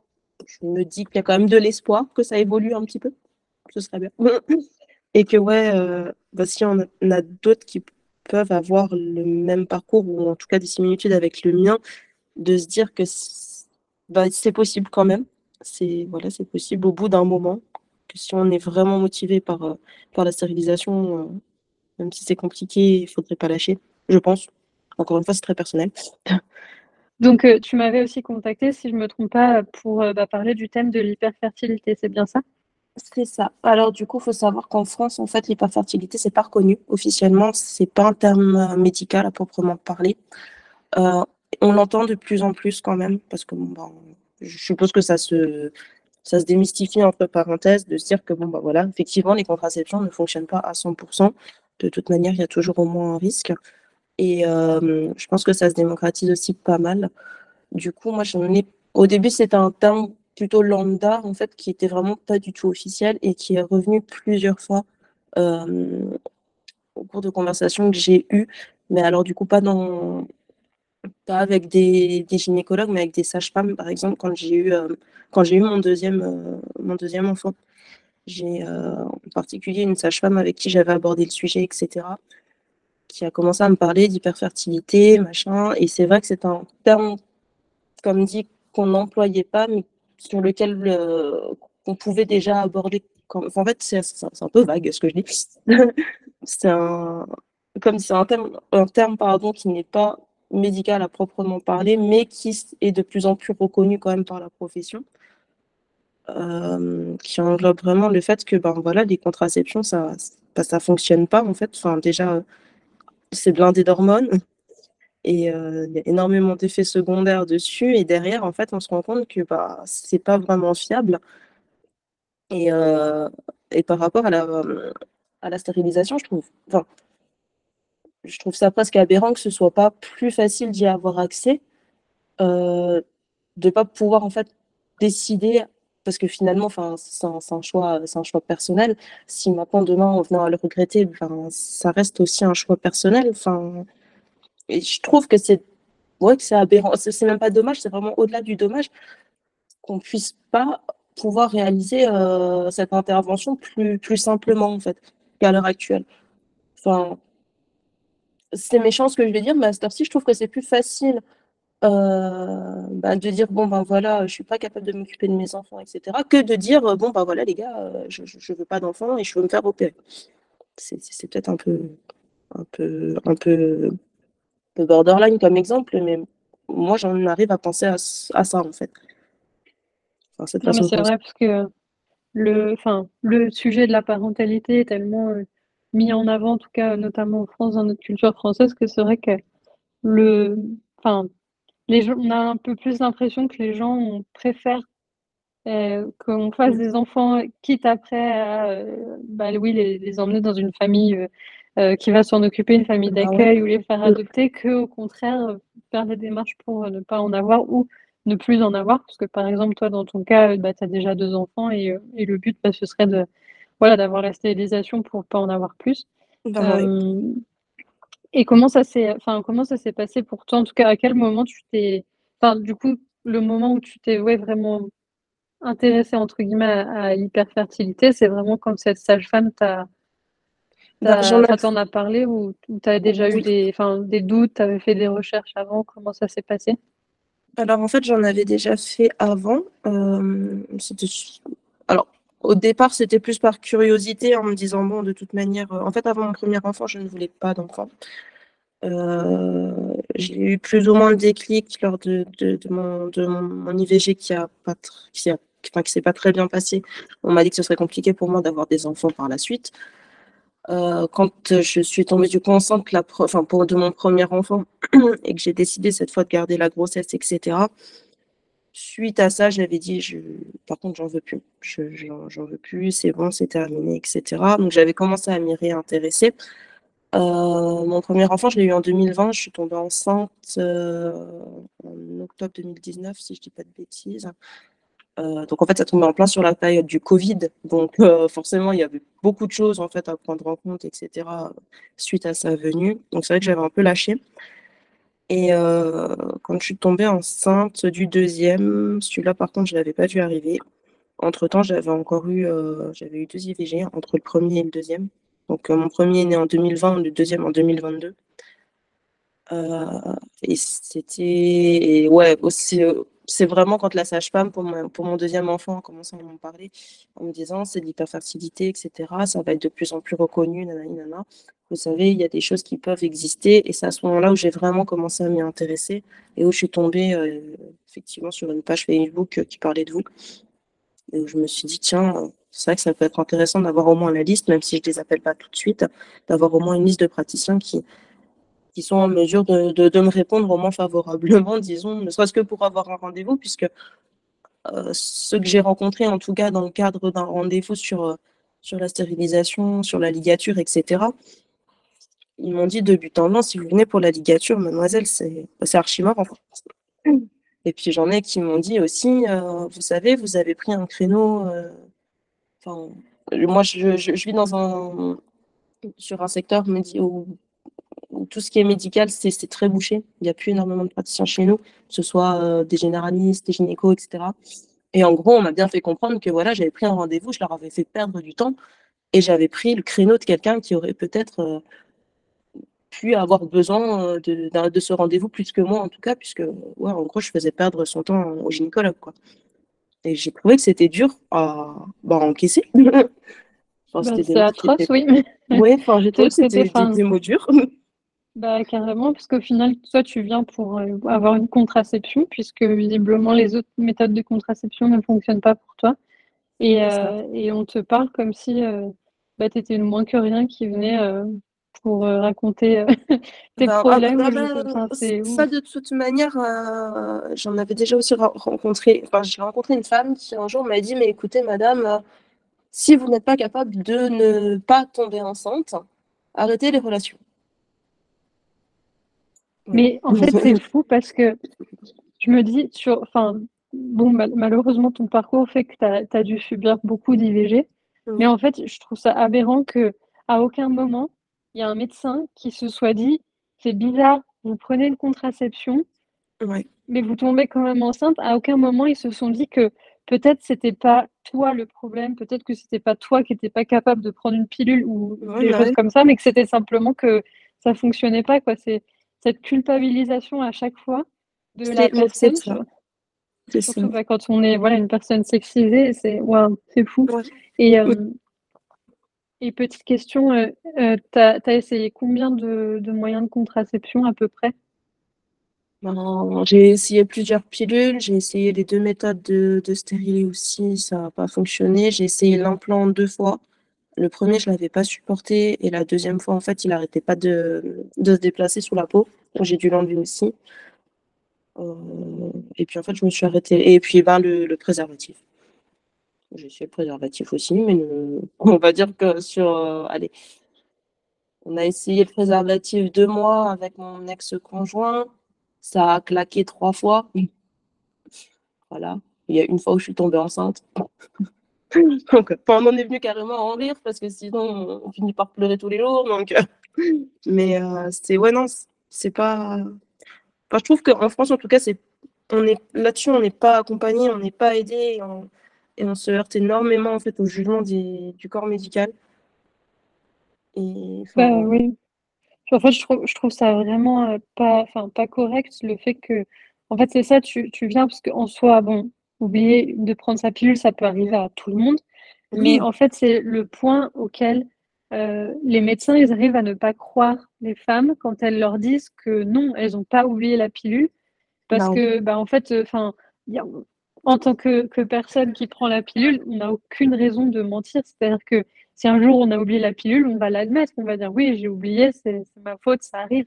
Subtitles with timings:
[0.46, 2.98] je me dis qu'il y a quand même de l'espoir que ça évolue un petit
[2.98, 3.12] peu.
[3.72, 4.10] Ce serait bien.
[5.14, 7.82] Et que, ouais, euh, bah, si on a, a d'autres qui
[8.24, 11.78] peuvent avoir le même parcours, ou en tout cas des similitudes avec le mien,
[12.38, 13.02] de se dire que
[14.08, 15.26] bah, c'est possible quand même
[15.60, 17.60] c'est voilà, c'est possible au bout d'un moment.
[18.08, 19.74] Que si on est vraiment motivé par, euh,
[20.14, 21.26] par la stérilisation, euh,
[21.98, 24.46] même si c'est compliqué, il faudrait pas lâcher, je pense.
[24.96, 25.90] Encore une fois, c'est très personnel.
[27.20, 30.54] Donc, euh, tu m'avais aussi contacté, si je ne me trompe pas, pour bah, parler
[30.54, 32.40] du thème de l'hyperfertilité, c'est bien ça?
[32.96, 33.52] C'est ça.
[33.62, 37.52] Alors, du coup, il faut savoir qu'en France, en fait, l'hyperfertilité, c'est pas reconnu officiellement.
[37.52, 40.16] C'est pas un terme médical à proprement parler.
[41.60, 43.90] On l'entend de plus en plus quand même, parce que bah,
[44.40, 45.72] je suppose que ça se,
[46.22, 50.00] ça se démystifie entre parenthèses de se dire que bon bah voilà, effectivement les contraceptions
[50.00, 51.32] ne fonctionnent pas à 100%.
[51.80, 53.52] De toute manière, il y a toujours au moins un risque.
[54.18, 57.10] Et euh, je pense que ça se démocratise aussi pas mal.
[57.72, 58.66] Du coup, moi, j'en ai...
[58.94, 62.68] au début, c'était un terme plutôt lambda, en fait, qui était vraiment pas du tout
[62.68, 64.84] officiel et qui est revenu plusieurs fois
[65.38, 66.10] euh,
[66.94, 68.48] au cours de conversations que j'ai eues.
[68.90, 70.26] Mais alors, du coup, pas dans,
[71.26, 74.88] pas avec des, gynécologues, mais avec des sages-femmes, par exemple, quand j'ai eu, euh,
[75.30, 77.54] quand j'ai eu mon, deuxième, euh, mon deuxième enfant.
[78.26, 82.06] J'ai euh, en particulier une sage-femme avec qui j'avais abordé le sujet, etc.,
[83.08, 85.72] qui a commencé à me parler d'hyperfertilité, machin.
[85.76, 87.16] Et c'est vrai que c'est un terme,
[88.02, 89.84] comme dit, qu'on n'employait pas, mais
[90.18, 90.76] sur lequel
[91.86, 93.02] on pouvait déjà aborder.
[93.34, 94.02] en fait, c'est
[94.42, 95.24] un peu vague ce que je dis.
[96.42, 97.26] c'est un,
[97.80, 100.18] comme c'est un terme, un terme pardon, qui n'est pas
[100.50, 104.40] médical à proprement parler, mais qui est de plus en plus reconnu quand même par
[104.40, 105.04] la profession,
[106.30, 110.12] euh, qui englobe vraiment le fait que ben, voilà, les contraceptions, ça
[110.56, 111.70] ne ça fonctionne pas en fait.
[111.76, 112.42] Enfin, déjà,
[113.32, 114.30] c'est blindé d'hormones
[115.24, 117.96] et euh, il y a énormément d'effets secondaires dessus.
[117.96, 121.20] Et derrière, en fait, on se rend compte que bah, c'est pas vraiment fiable.
[122.50, 123.28] Et, euh,
[123.70, 124.46] et par rapport à la,
[125.42, 126.86] à la stérilisation, je trouve, enfin,
[128.24, 131.60] je trouve ça presque aberrant que ce soit pas plus facile d'y avoir accès,
[132.40, 133.00] euh,
[133.56, 134.48] de pas pouvoir en fait
[135.00, 135.64] décider
[136.04, 138.96] parce que finalement, enfin, c'est un, choix, c'est un choix personnel.
[139.26, 143.28] Si maintenant demain on venait à le regretter, ben, ça reste aussi un choix personnel.
[143.30, 143.84] Enfin,
[144.70, 145.62] et je trouve que c'est,
[146.20, 146.92] ouais, que c'est aberrant.
[146.96, 148.90] C'est même pas dommage, c'est vraiment au-delà du dommage
[149.82, 150.82] qu'on puisse pas
[151.16, 154.96] pouvoir réaliser euh, cette intervention plus, plus simplement en fait
[155.40, 156.04] qu'à l'heure actuelle.
[156.78, 157.18] Enfin,
[158.52, 160.48] c'est méchant ce que je vais dire, mais à cette heure-ci, je trouve que c'est
[160.48, 161.20] plus facile
[161.84, 165.54] euh, bah, de dire bon ben voilà, je suis pas capable de m'occuper de mes
[165.54, 166.16] enfants, etc.
[166.28, 169.34] Que de dire bon ben voilà les gars, je, je, veux pas d'enfants et je
[169.38, 169.94] veux me faire opérer.
[170.76, 171.80] C'est peut-être un peu,
[172.54, 173.90] un peu, un peu,
[174.76, 176.20] borderline comme exemple, mais
[176.68, 178.90] moi j'en arrive à penser à, à ça en fait.
[180.46, 181.68] c'est vrai parce que
[182.32, 185.44] le, enfin, le sujet de la parentalité est tellement euh,
[185.92, 189.02] mis en avant, en tout cas notamment en France, dans notre culture française, que c'est
[189.02, 189.32] vrai que
[190.02, 190.56] le,
[190.98, 191.26] enfin,
[191.88, 194.82] les gens, on a un peu plus l'impression que les gens préfèrent
[195.66, 200.72] euh, qu'on fasse des enfants, quitte après à euh, bah, oui, les, emmener dans une
[200.78, 201.26] famille
[202.00, 205.58] qui va s'en occuper, une famille bah d'accueil ou les faire adopter, que au contraire
[205.92, 207.86] faire des démarches pour ne pas en avoir ou
[208.28, 210.86] ne plus en avoir, parce que par exemple, toi, dans ton cas, bah, tu as
[210.86, 213.26] déjà deux enfants et, euh, et le but, bah, ce serait de
[213.80, 216.06] voilà, d'avoir la stérilisation pour pas en avoir plus.
[216.44, 217.32] Bah, euh,
[218.32, 220.58] et comment ça s'est enfin comment ça s'est passé pour toi?
[220.58, 222.04] En tout cas, à quel moment tu t'es
[222.40, 224.88] enfin du coup le moment où tu t'es ouais, vraiment
[225.60, 229.88] intéressé entre guillemets à, l'hyperfertilité, c'est vraiment quand cette sage-femme t'a
[231.56, 235.08] t'en a parlé ou tu as déjà eu des, des doutes, tu avais fait des
[235.08, 236.76] recherches avant, comment ça s'est passé?
[237.56, 239.62] Alors en fait, j'en avais déjà fait avant.
[239.86, 240.58] Euh,
[242.48, 245.90] au départ, c'était plus par curiosité en me disant bon, de toute manière, euh, en
[245.92, 247.90] fait, avant mon premier enfant, je ne voulais pas d'enfant.
[248.84, 252.24] Euh, j'ai eu plus ou moins le déclic lors de,
[252.70, 254.74] mon, IVG qui a pas
[255.12, 256.82] qui s'est pas très bien passé.
[257.22, 259.72] On m'a dit que ce serait compliqué pour moi d'avoir des enfants par la suite.
[260.70, 262.52] Euh, quand je suis tombée du coup
[262.92, 264.64] la enfin, pour de mon premier enfant
[265.24, 267.56] et que j'ai décidé cette fois de garder la grossesse, etc.
[268.80, 270.18] Suite à ça, j'avais dit, je...
[270.68, 271.40] par contre, j'en veux plus.
[271.60, 271.82] Je,
[272.28, 274.40] j'en veux plus, c'est bon, c'est terminé, etc.
[274.56, 276.32] Donc j'avais commencé à m'y réintéresser.
[277.16, 279.32] Euh, mon premier enfant, je l'ai eu en 2020.
[279.32, 281.12] Je suis tombée enceinte euh,
[281.82, 284.30] en octobre 2019, si je dis pas de bêtises.
[285.18, 287.38] Euh, donc en fait, ça tombait en plein sur la période du Covid.
[287.64, 287.96] Donc
[288.30, 291.28] forcément, il y avait beaucoup de choses en fait à prendre en compte, etc.
[291.96, 293.00] Suite à sa venue.
[293.10, 294.22] Donc c'est vrai que j'avais un peu lâché.
[295.28, 300.06] Et euh, quand je suis tombée enceinte du deuxième, celui-là par contre, je l'avais pas
[300.06, 300.58] vu arriver.
[301.18, 302.46] Entre temps, j'avais encore eu,
[302.92, 305.08] j'avais eu deux IVG entre le premier et le deuxième.
[305.48, 308.14] Donc mon premier est né en 2020, le deuxième en 2022.
[310.42, 312.36] et c'était, ouais,
[313.28, 316.70] c'est vraiment quand la sage-femme, pour, mon deuxième enfant, a commencé à m'en parler
[317.14, 318.90] en me disant c'est de l'hyperfertilité, etc.
[319.26, 321.24] Ça va être de plus en plus reconnu, nanana.
[321.70, 323.68] Vous savez, il y a des choses qui peuvent exister.
[323.68, 326.02] Et c'est à ce moment-là où j'ai vraiment commencé à m'y intéresser
[326.36, 327.40] et où je suis tombée euh,
[327.88, 330.02] effectivement sur une page Facebook euh, qui parlait de vous.
[331.12, 333.86] Et où je me suis dit, tiens, c'est vrai que ça peut être intéressant d'avoir
[333.88, 335.84] au moins la liste, même si je ne les appelle pas tout de suite,
[336.26, 337.84] d'avoir au moins une liste de praticiens qui,
[338.74, 342.40] qui sont en mesure de, de, me répondre au moins favorablement, disons, ne serait-ce que
[342.40, 343.66] pour avoir un rendez-vous, puisque
[344.72, 348.14] euh, ceux que j'ai rencontrés, en tout cas dans le cadre d'un rendez-vous sur, euh,
[348.60, 351.04] sur la stérilisation, sur la ligature, etc.,
[352.38, 355.48] ils m'ont dit de but en blanc, si vous venez pour la ligature, mademoiselle, c'est
[355.74, 356.16] archi mort
[357.64, 360.86] Et puis j'en ai qui m'ont dit aussi, euh, vous savez, vous avez pris un
[360.86, 361.46] créneau.
[362.64, 362.90] Enfin,
[363.32, 365.18] moi, je, je, vis dans un,
[365.96, 366.64] sur un secteur
[366.96, 367.26] où
[368.30, 370.02] tout ce qui est médical, c'est très bouché.
[370.20, 373.46] Il n'y a plus énormément de praticiens chez nous, que ce soit euh, des généralistes,
[373.46, 374.24] des gynécos, etc.
[374.94, 377.38] Et en gros, on m'a bien fait comprendre que voilà, j'avais pris un rendez-vous, je
[377.40, 378.54] leur avais fait perdre du temps
[379.12, 381.60] et j'avais pris le créneau de quelqu'un qui aurait peut-être euh,
[382.90, 384.20] pu avoir besoin euh,
[384.70, 386.42] de, ce rendez-vous plus que moi, en tout cas, puisque,
[386.76, 388.98] ouais, en gros, je faisais perdre son temps au gynécologue.
[389.00, 389.12] Quoi.
[390.04, 392.62] Et j'ai trouvé que c'était dur à bah, encaisser.
[393.94, 395.06] Bah, c'est atroce, oui.
[395.50, 397.48] Oui, enfin, j'ai trouvé que c'était des mots durs.
[398.36, 403.32] Bah, carrément, parce qu'au final, toi, tu viens pour euh, avoir une contraception, puisque visiblement,
[403.32, 405.96] les autres méthodes de contraception ne fonctionnent pas pour toi.
[406.60, 408.88] Et, euh, et on te parle comme si euh,
[409.38, 411.00] bah, tu étais une moins que rien qui venait
[411.82, 412.84] pour raconter
[413.56, 414.20] tes bah, problèmes.
[414.20, 416.36] ça, de toute manière,
[417.34, 420.94] j'en avais déjà aussi rencontré, enfin, j'ai rencontré une femme qui un jour m'a dit,
[420.94, 422.02] mais écoutez, madame,
[422.70, 425.74] si vous n'êtes pas capable de ne pas tomber enceinte,
[426.34, 427.18] arrêtez les relations.
[429.66, 431.36] Mais en fait, c'est fou parce que
[432.18, 433.40] je me dis, sur, enfin,
[433.72, 437.68] bon, malheureusement, ton parcours fait que tu as, dû subir beaucoup d'IVG.
[438.06, 439.92] Mais en fait, je trouve ça aberrant que
[440.28, 441.10] à aucun moment,
[441.58, 443.20] il y a un médecin qui se soit dit
[443.58, 445.84] c'est bizarre, vous prenez une contraception,
[446.86, 448.14] mais vous tombez quand même enceinte.
[448.18, 449.72] À aucun moment, ils se sont dit que
[450.06, 454.02] peut-être c'était pas toi le problème, peut-être que c'était pas toi qui n'étais pas capable
[454.02, 457.24] de prendre une pilule ou des choses comme ça, mais que c'était simplement que
[457.58, 458.40] ça fonctionnait pas.
[458.40, 458.54] Quoi.
[458.54, 458.84] C'est
[459.20, 461.04] cette culpabilisation à chaque fois
[461.56, 462.36] de la personne.
[462.36, 467.08] Surtout bah, quand on est voilà, une personne sexisée, c'est wow, fou.
[467.58, 467.96] Et, euh,
[469.40, 474.28] et petite question, euh, euh, tu as, essayé combien de, moyens de contraception à peu
[474.28, 474.52] près?
[475.82, 481.10] Ben, J'ai essayé plusieurs pilules, j'ai essayé les deux méthodes de, de aussi, ça n'a
[481.12, 481.92] pas fonctionné.
[481.92, 483.38] J'ai essayé l'implant deux fois.
[483.96, 487.00] Le premier, je ne l'avais pas supporté et la deuxième fois, en fait, il n'arrêtait
[487.00, 489.08] pas de, de, se déplacer sous la peau.
[489.40, 490.34] J'ai dû l'enlever aussi.
[491.58, 491.74] Euh,
[492.56, 493.72] et puis en fait, je me suis arrêtée.
[493.74, 495.16] Et puis ben, le, préservatif.
[496.32, 497.82] Le préservatif aussi, mais
[498.38, 499.48] on va dire que sur.
[499.48, 500.10] Euh, allez.
[501.44, 505.06] On a essayé le préservatif deux mois avec mon ex-conjoint.
[505.60, 507.08] Ça a claqué trois fois.
[508.70, 508.98] Voilà.
[509.28, 510.62] Il y a une fois où je suis tombée enceinte.
[512.12, 515.30] donc, on en est venu carrément à en rire parce que sinon, on finit par
[515.30, 516.04] pleurer tous les jours.
[516.04, 516.34] Donc,
[517.26, 517.58] mais
[517.90, 518.44] c'est ouais, non,
[518.90, 519.64] c'est pas
[520.56, 521.78] je trouve qu'en France, en tout cas, c'est,
[522.32, 525.00] on est là-dessus, on n'est pas accompagné, on n'est pas aidé
[525.78, 528.90] et on, se heurte énormément en fait au jugement du corps médical.
[530.56, 531.76] Et, bah, oui.
[532.50, 535.94] En fait, je trouve, je trouve ça vraiment euh, pas, enfin, pas correct le fait
[535.94, 536.24] que,
[536.70, 540.30] en fait, c'est ça, tu, tu viens parce qu'en soi, bon, oublier de prendre sa
[540.30, 541.78] pilule, ça peut arriver à tout le monde.
[542.32, 544.46] Mais en fait, c'est le point auquel
[544.92, 548.90] euh, les médecins, ils arrivent à ne pas croire les femmes quand elles leur disent
[548.90, 550.90] que non, elles n'ont pas oublié la pilule.
[551.48, 552.92] Parce que, bah, en fait, euh, enfin,
[554.04, 557.82] en tant que, personne qui prend la pilule, on n'a aucune raison de mentir.
[557.84, 560.72] C'est-à-dire que si un jour on a oublié la pilule, on va l'admettre.
[560.76, 563.26] On va dire oui, j'ai oublié, c'est ma faute, ça arrive.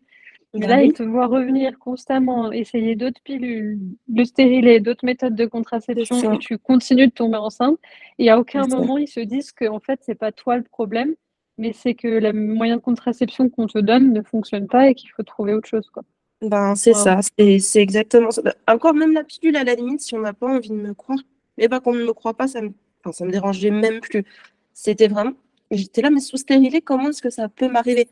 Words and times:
Mais 0.54 0.62
bah 0.62 0.68
là, 0.68 0.84
il 0.84 0.92
te 0.92 1.04
voit 1.04 1.28
revenir 1.28 1.80
constamment, 1.80 2.52
essayer 2.52 2.96
d'autres 2.96 3.22
pilules, 3.24 3.80
le 4.14 4.26
stérilet, 4.26 4.82
d'autres 4.82 5.06
méthodes 5.06 5.36
de 5.36 5.46
contraception, 5.46 6.34
et 6.34 6.40
tu 6.40 6.58
continues 6.58 7.08
de 7.08 7.14
tomber 7.14 7.38
enceinte. 7.38 7.80
Et 8.20 8.30
à 8.30 8.38
aucun 8.38 8.68
moment, 8.68 8.98
ils 8.98 9.08
se 9.08 9.22
disent 9.22 9.54
que 9.54 9.66
en 9.66 9.80
fait, 9.80 10.00
c'est 10.04 10.16
pas 10.16 10.34
toi 10.34 10.58
le 10.58 10.64
problème, 10.64 11.16
mais 11.58 11.72
c'est 11.72 11.94
que 11.94 12.08
le 12.08 12.34
moyen 12.34 12.76
de 12.76 12.82
contraception 12.82 13.50
qu'on 13.50 13.68
te 13.68 13.80
donne 13.80 14.12
ne 14.12 14.22
fonctionne 14.22 14.68
pas 14.68 14.90
et 14.90 14.96
qu'il 14.96 15.10
faut 15.12 15.24
trouver 15.24 15.54
autre 15.54 15.70
chose. 15.70 15.90
Quoi. 15.90 16.04
Ben, 16.42 16.76
c'est 16.76 16.94
ça, 16.94 17.20
c'est 17.22 17.82
exactement 17.82 18.32
ça. 18.32 18.42
Encore 18.68 18.96
même 18.96 19.14
la 19.14 19.24
pilule, 19.24 19.56
à 19.56 19.64
la 19.64 19.76
limite, 19.76 20.02
si 20.02 20.16
on 20.16 20.20
n'a 20.20 20.34
pas 20.34 20.48
envie 20.48 20.70
de 20.70 20.76
me 20.76 20.94
croire, 20.94 21.20
et 21.58 21.68
ben, 21.68 21.80
qu'on 21.80 21.94
ne 21.94 22.04
me 22.04 22.14
croit 22.14 22.34
pas, 22.34 22.48
ça 22.48 22.62
me, 22.62 22.72
enfin, 23.00 23.12
ça 23.12 23.26
me 23.26 23.32
dérangeait 23.32 23.70
même 23.70 24.00
plus. 24.00 24.24
C'était 24.74 25.08
vraiment, 25.08 25.34
j'étais 25.70 26.02
là, 26.02 26.10
mais 26.10 26.20
sous 26.20 26.38
stérilet, 26.38 26.82
comment 26.82 27.10
est-ce 27.10 27.22
que 27.22 27.30
ça 27.30 27.48
peut 27.48 27.68
m'arriver? 27.68 28.08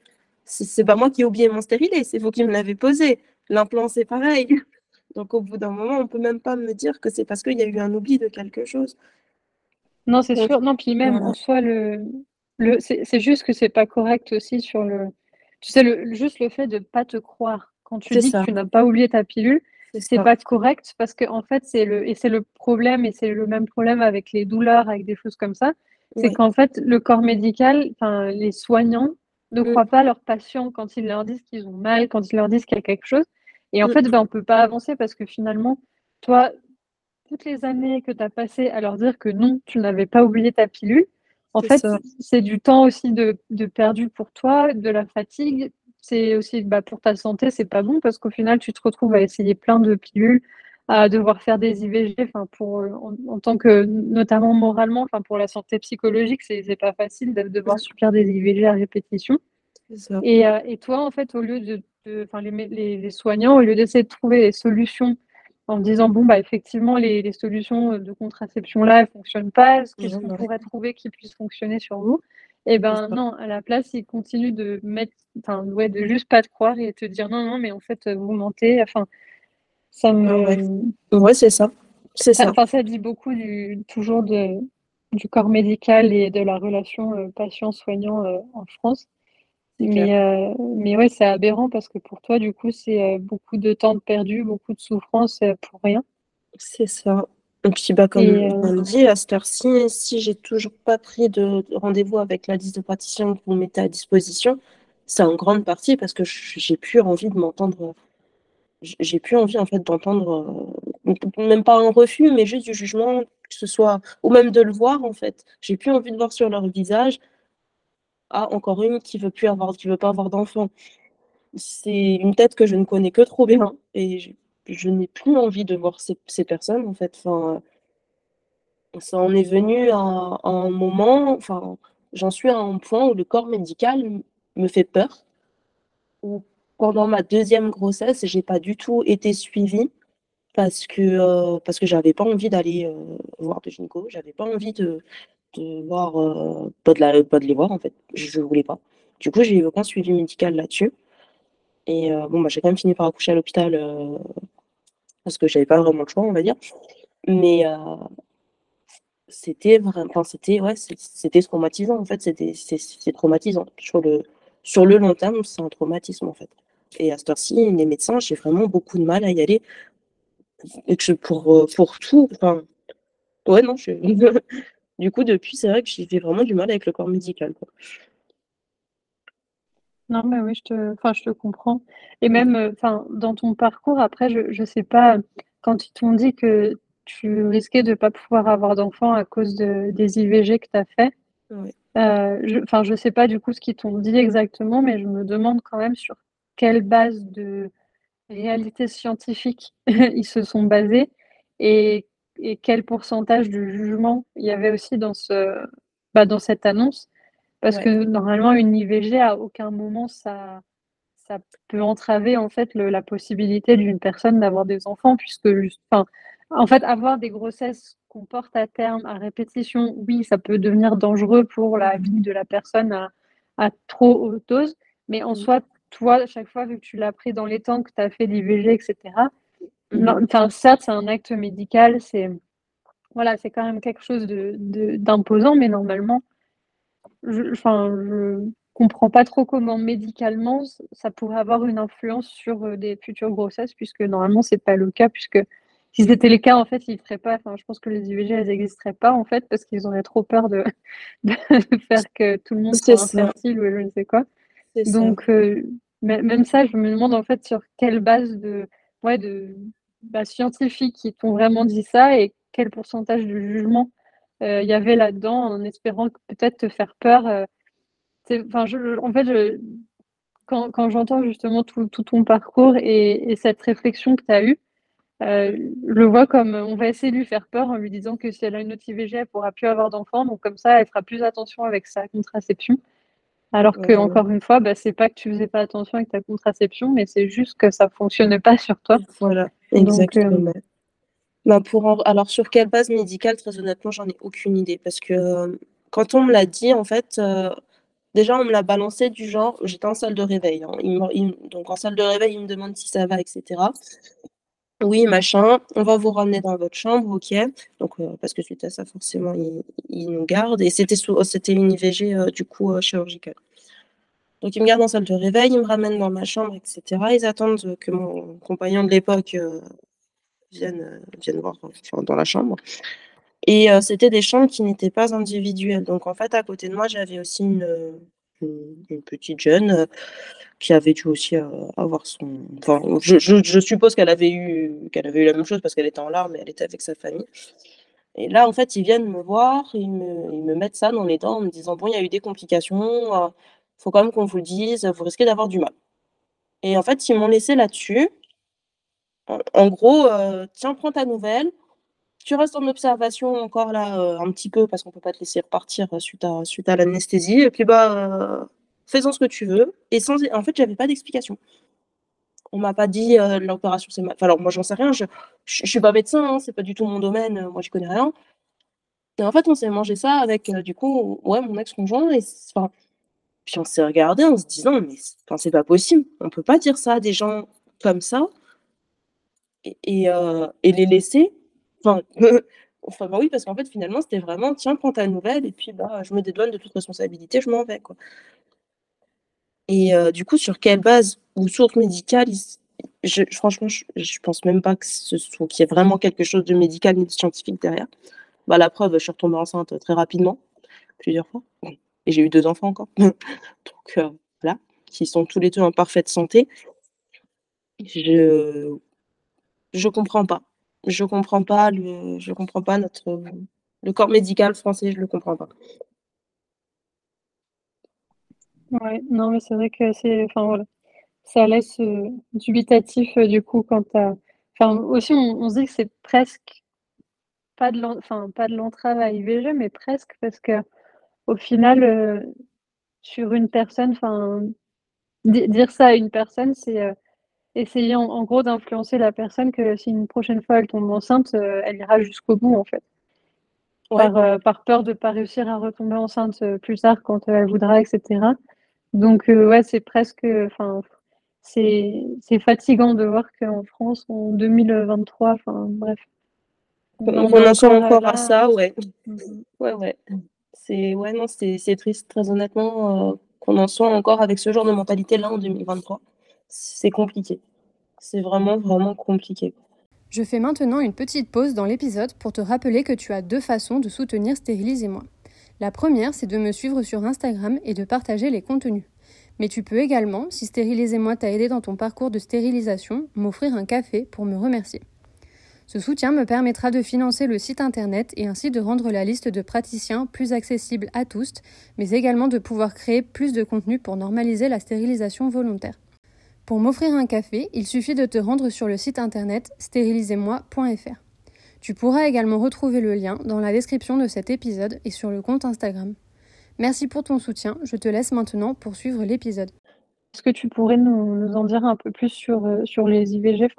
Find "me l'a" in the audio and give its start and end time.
296.23-296.45, 298.45-298.61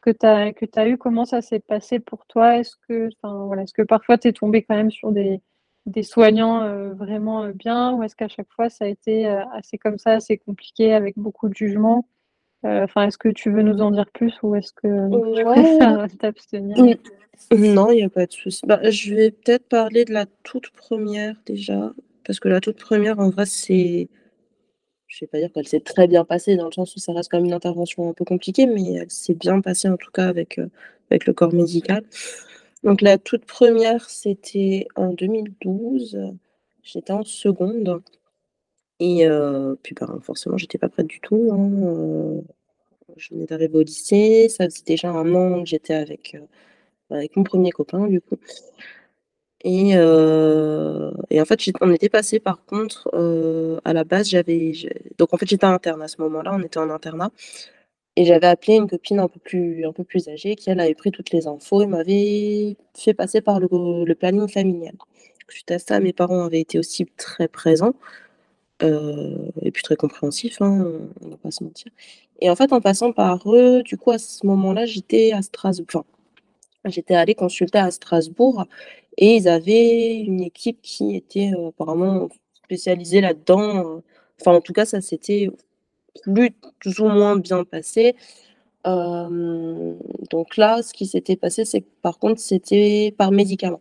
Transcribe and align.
que 0.00 0.10
tu 0.12 0.24
as, 0.24 0.52
que 0.52 0.64
as 0.76 0.88
eu 0.88 0.96
Comment 0.96 1.24
ça 1.24 1.42
s'est 1.42 1.58
passé 1.58 1.98
pour 1.98 2.24
toi? 2.26 2.56
Est-ce 2.58 2.76
que, 2.88 3.82
parfois 3.82 4.16
tu 4.16 4.28
es 4.28 4.32
tombé 4.32 4.62
quand 4.62 4.76
même 4.76 4.92
sur 4.92 5.10
des, 5.10 5.40
des 5.86 6.04
soignants 6.04 6.62
euh, 6.62 6.94
vraiment 6.94 7.42
euh, 7.42 7.52
bien 7.52 7.94
ou 7.94 8.04
est-ce 8.04 8.14
qu'à 8.14 8.28
chaque 8.28 8.52
fois 8.52 8.68
ça 8.68 8.84
a 8.84 8.88
été 8.88 9.26
assez 9.26 9.76
comme 9.76 9.98
ça, 9.98 10.12
assez 10.12 10.38
compliqué 10.38 10.94
avec 10.94 11.18
beaucoup 11.18 11.48
de 11.48 11.54
jugements 11.54 12.06
enfin, 12.62 13.06
est-ce 13.06 13.18
que 13.18 13.28
tu 13.28 13.50
veux 13.50 13.62
nous 13.62 13.80
en 13.80 13.90
dire 13.90 14.10
plus 14.12 14.34
ou 14.42 14.54
est-ce 14.54 14.72
que 14.72 15.36
tu 15.36 15.44
préfères 15.44 16.06
t'abstenir 16.18 16.76
Non, 17.52 17.90
il 17.90 17.96
n'y 17.96 18.02
a 18.02 18.08
pas 18.08 18.26
de 18.26 18.32
souci. 18.32 18.62
Bah, 18.66 18.80
je 18.90 19.14
vais 19.14 19.30
peut-être 19.30 19.68
parler 19.68 20.04
de 20.04 20.12
la 20.12 20.26
toute 20.42 20.70
première 20.70 21.36
déjà, 21.46 21.92
parce 22.24 22.40
que 22.40 22.48
la 22.48 22.60
toute 22.60 22.78
première, 22.78 23.18
en 23.18 23.30
vrai, 23.30 23.46
c'est. 23.46 24.08
Je 25.06 25.16
ne 25.16 25.26
vais 25.26 25.26
pas 25.28 25.38
dire 25.38 25.52
qu'elle 25.52 25.66
s'est 25.66 25.80
très 25.80 26.06
bien 26.06 26.24
passée, 26.24 26.56
dans 26.56 26.66
le 26.66 26.72
sens 26.72 26.94
où 26.94 26.98
ça 26.98 27.14
reste 27.14 27.30
quand 27.30 27.38
même 27.38 27.46
une 27.46 27.54
intervention 27.54 28.10
un 28.10 28.12
peu 28.12 28.26
compliquée, 28.26 28.66
mais 28.66 28.92
elle 28.94 29.10
s'est 29.10 29.34
bien 29.34 29.62
passée 29.62 29.88
en 29.88 29.96
tout 29.96 30.10
cas 30.10 30.26
avec, 30.26 30.58
euh, 30.58 30.68
avec 31.10 31.24
le 31.24 31.32
corps 31.32 31.54
médical. 31.54 32.04
Donc 32.84 33.00
la 33.00 33.18
toute 33.18 33.46
première, 33.46 34.08
c'était 34.10 34.86
en 34.96 35.12
2012. 35.12 36.18
J'étais 36.82 37.12
en 37.12 37.24
seconde. 37.24 38.02
Et 39.00 39.26
puis 39.82 39.94
ben, 39.94 40.18
forcément, 40.22 40.56
j'étais 40.56 40.78
pas 40.78 40.88
prête 40.88 41.06
du 41.06 41.20
tout, 41.20 41.50
hein, 41.52 42.42
je 43.16 43.34
venais 43.34 43.46
d'arriver 43.46 43.78
au 43.78 43.82
lycée, 43.82 44.48
ça 44.48 44.64
faisait 44.64 44.82
déjà 44.86 45.10
un 45.10 45.34
an 45.34 45.60
que 45.62 45.68
j'étais 45.68 45.94
avec, 45.94 46.36
avec 47.10 47.36
mon 47.36 47.44
premier 47.44 47.70
copain 47.70 48.06
du 48.08 48.20
coup 48.20 48.36
et 49.64 49.90
et 51.30 51.40
en 51.40 51.44
fait, 51.44 51.60
on 51.80 51.92
était 51.92 52.08
passé 52.08 52.40
par 52.40 52.64
contre, 52.64 53.08
à 53.84 53.92
la 53.92 54.04
base, 54.04 54.28
j'avais 54.28 54.72
donc 55.18 55.34
en 55.34 55.36
fait, 55.36 55.46
j'étais 55.48 55.64
interne 55.66 56.02
à 56.02 56.08
ce 56.08 56.20
moment-là, 56.22 56.52
on 56.54 56.62
était 56.62 56.78
en 56.78 56.90
internat 56.90 57.30
et 58.16 58.24
j'avais 58.24 58.46
appelé 58.48 58.76
une 58.76 58.88
copine 58.88 59.20
un 59.20 59.28
peu 59.28 59.40
plus 59.40 59.84
un 59.86 59.92
peu 59.92 60.04
plus 60.04 60.28
âgée 60.28 60.56
qui, 60.56 60.70
elle, 60.70 60.80
avait 60.80 60.94
pris 60.94 61.10
toutes 61.12 61.30
les 61.32 61.46
infos 61.46 61.82
et 61.82 61.86
m'avait 61.86 62.76
fait 62.96 63.14
passer 63.14 63.40
par 63.40 63.60
le 63.60 63.68
le 64.04 64.14
planning 64.14 64.48
familial. 64.48 64.94
Suite 65.48 65.70
à 65.70 65.78
ça, 65.78 66.00
mes 66.00 66.12
parents 66.12 66.44
avaient 66.44 66.60
été 66.60 66.78
aussi 66.78 67.06
très 67.16 67.48
présents. 67.48 67.94
Euh, 68.82 69.50
et 69.62 69.72
puis 69.72 69.82
très 69.82 69.96
compréhensif, 69.96 70.62
hein, 70.62 70.86
on 71.20 71.28
va 71.28 71.36
pas 71.36 71.50
se 71.50 71.64
mentir. 71.64 71.90
Et 72.40 72.48
en 72.48 72.56
fait, 72.56 72.72
en 72.72 72.80
passant 72.80 73.12
par 73.12 73.52
eux, 73.52 73.82
du 73.82 73.96
coup, 73.96 74.12
à 74.12 74.18
ce 74.18 74.46
moment-là, 74.46 74.86
j'étais 74.86 75.32
à 75.32 75.42
Strasbourg. 75.42 76.04
j'étais 76.84 77.14
allée 77.14 77.34
consulter 77.34 77.78
à 77.78 77.90
Strasbourg 77.90 78.66
et 79.16 79.36
ils 79.36 79.48
avaient 79.48 80.16
une 80.16 80.40
équipe 80.40 80.80
qui 80.82 81.16
était 81.16 81.50
euh, 81.54 81.68
apparemment 81.68 82.28
spécialisée 82.52 83.20
là-dedans. 83.20 84.02
Enfin, 84.40 84.52
en 84.52 84.60
tout 84.60 84.72
cas, 84.72 84.84
ça 84.84 85.00
s'était 85.00 85.50
plus 86.78 87.00
ou 87.00 87.08
moins 87.08 87.36
bien 87.36 87.64
passé. 87.64 88.14
Euh, 88.86 89.94
donc 90.30 90.56
là, 90.56 90.82
ce 90.82 90.92
qui 90.94 91.06
s'était 91.06 91.36
passé, 91.36 91.64
c'est 91.64 91.80
que 91.82 91.88
par 92.02 92.18
contre, 92.18 92.40
c'était 92.40 93.14
par 93.16 93.32
médicament 93.32 93.80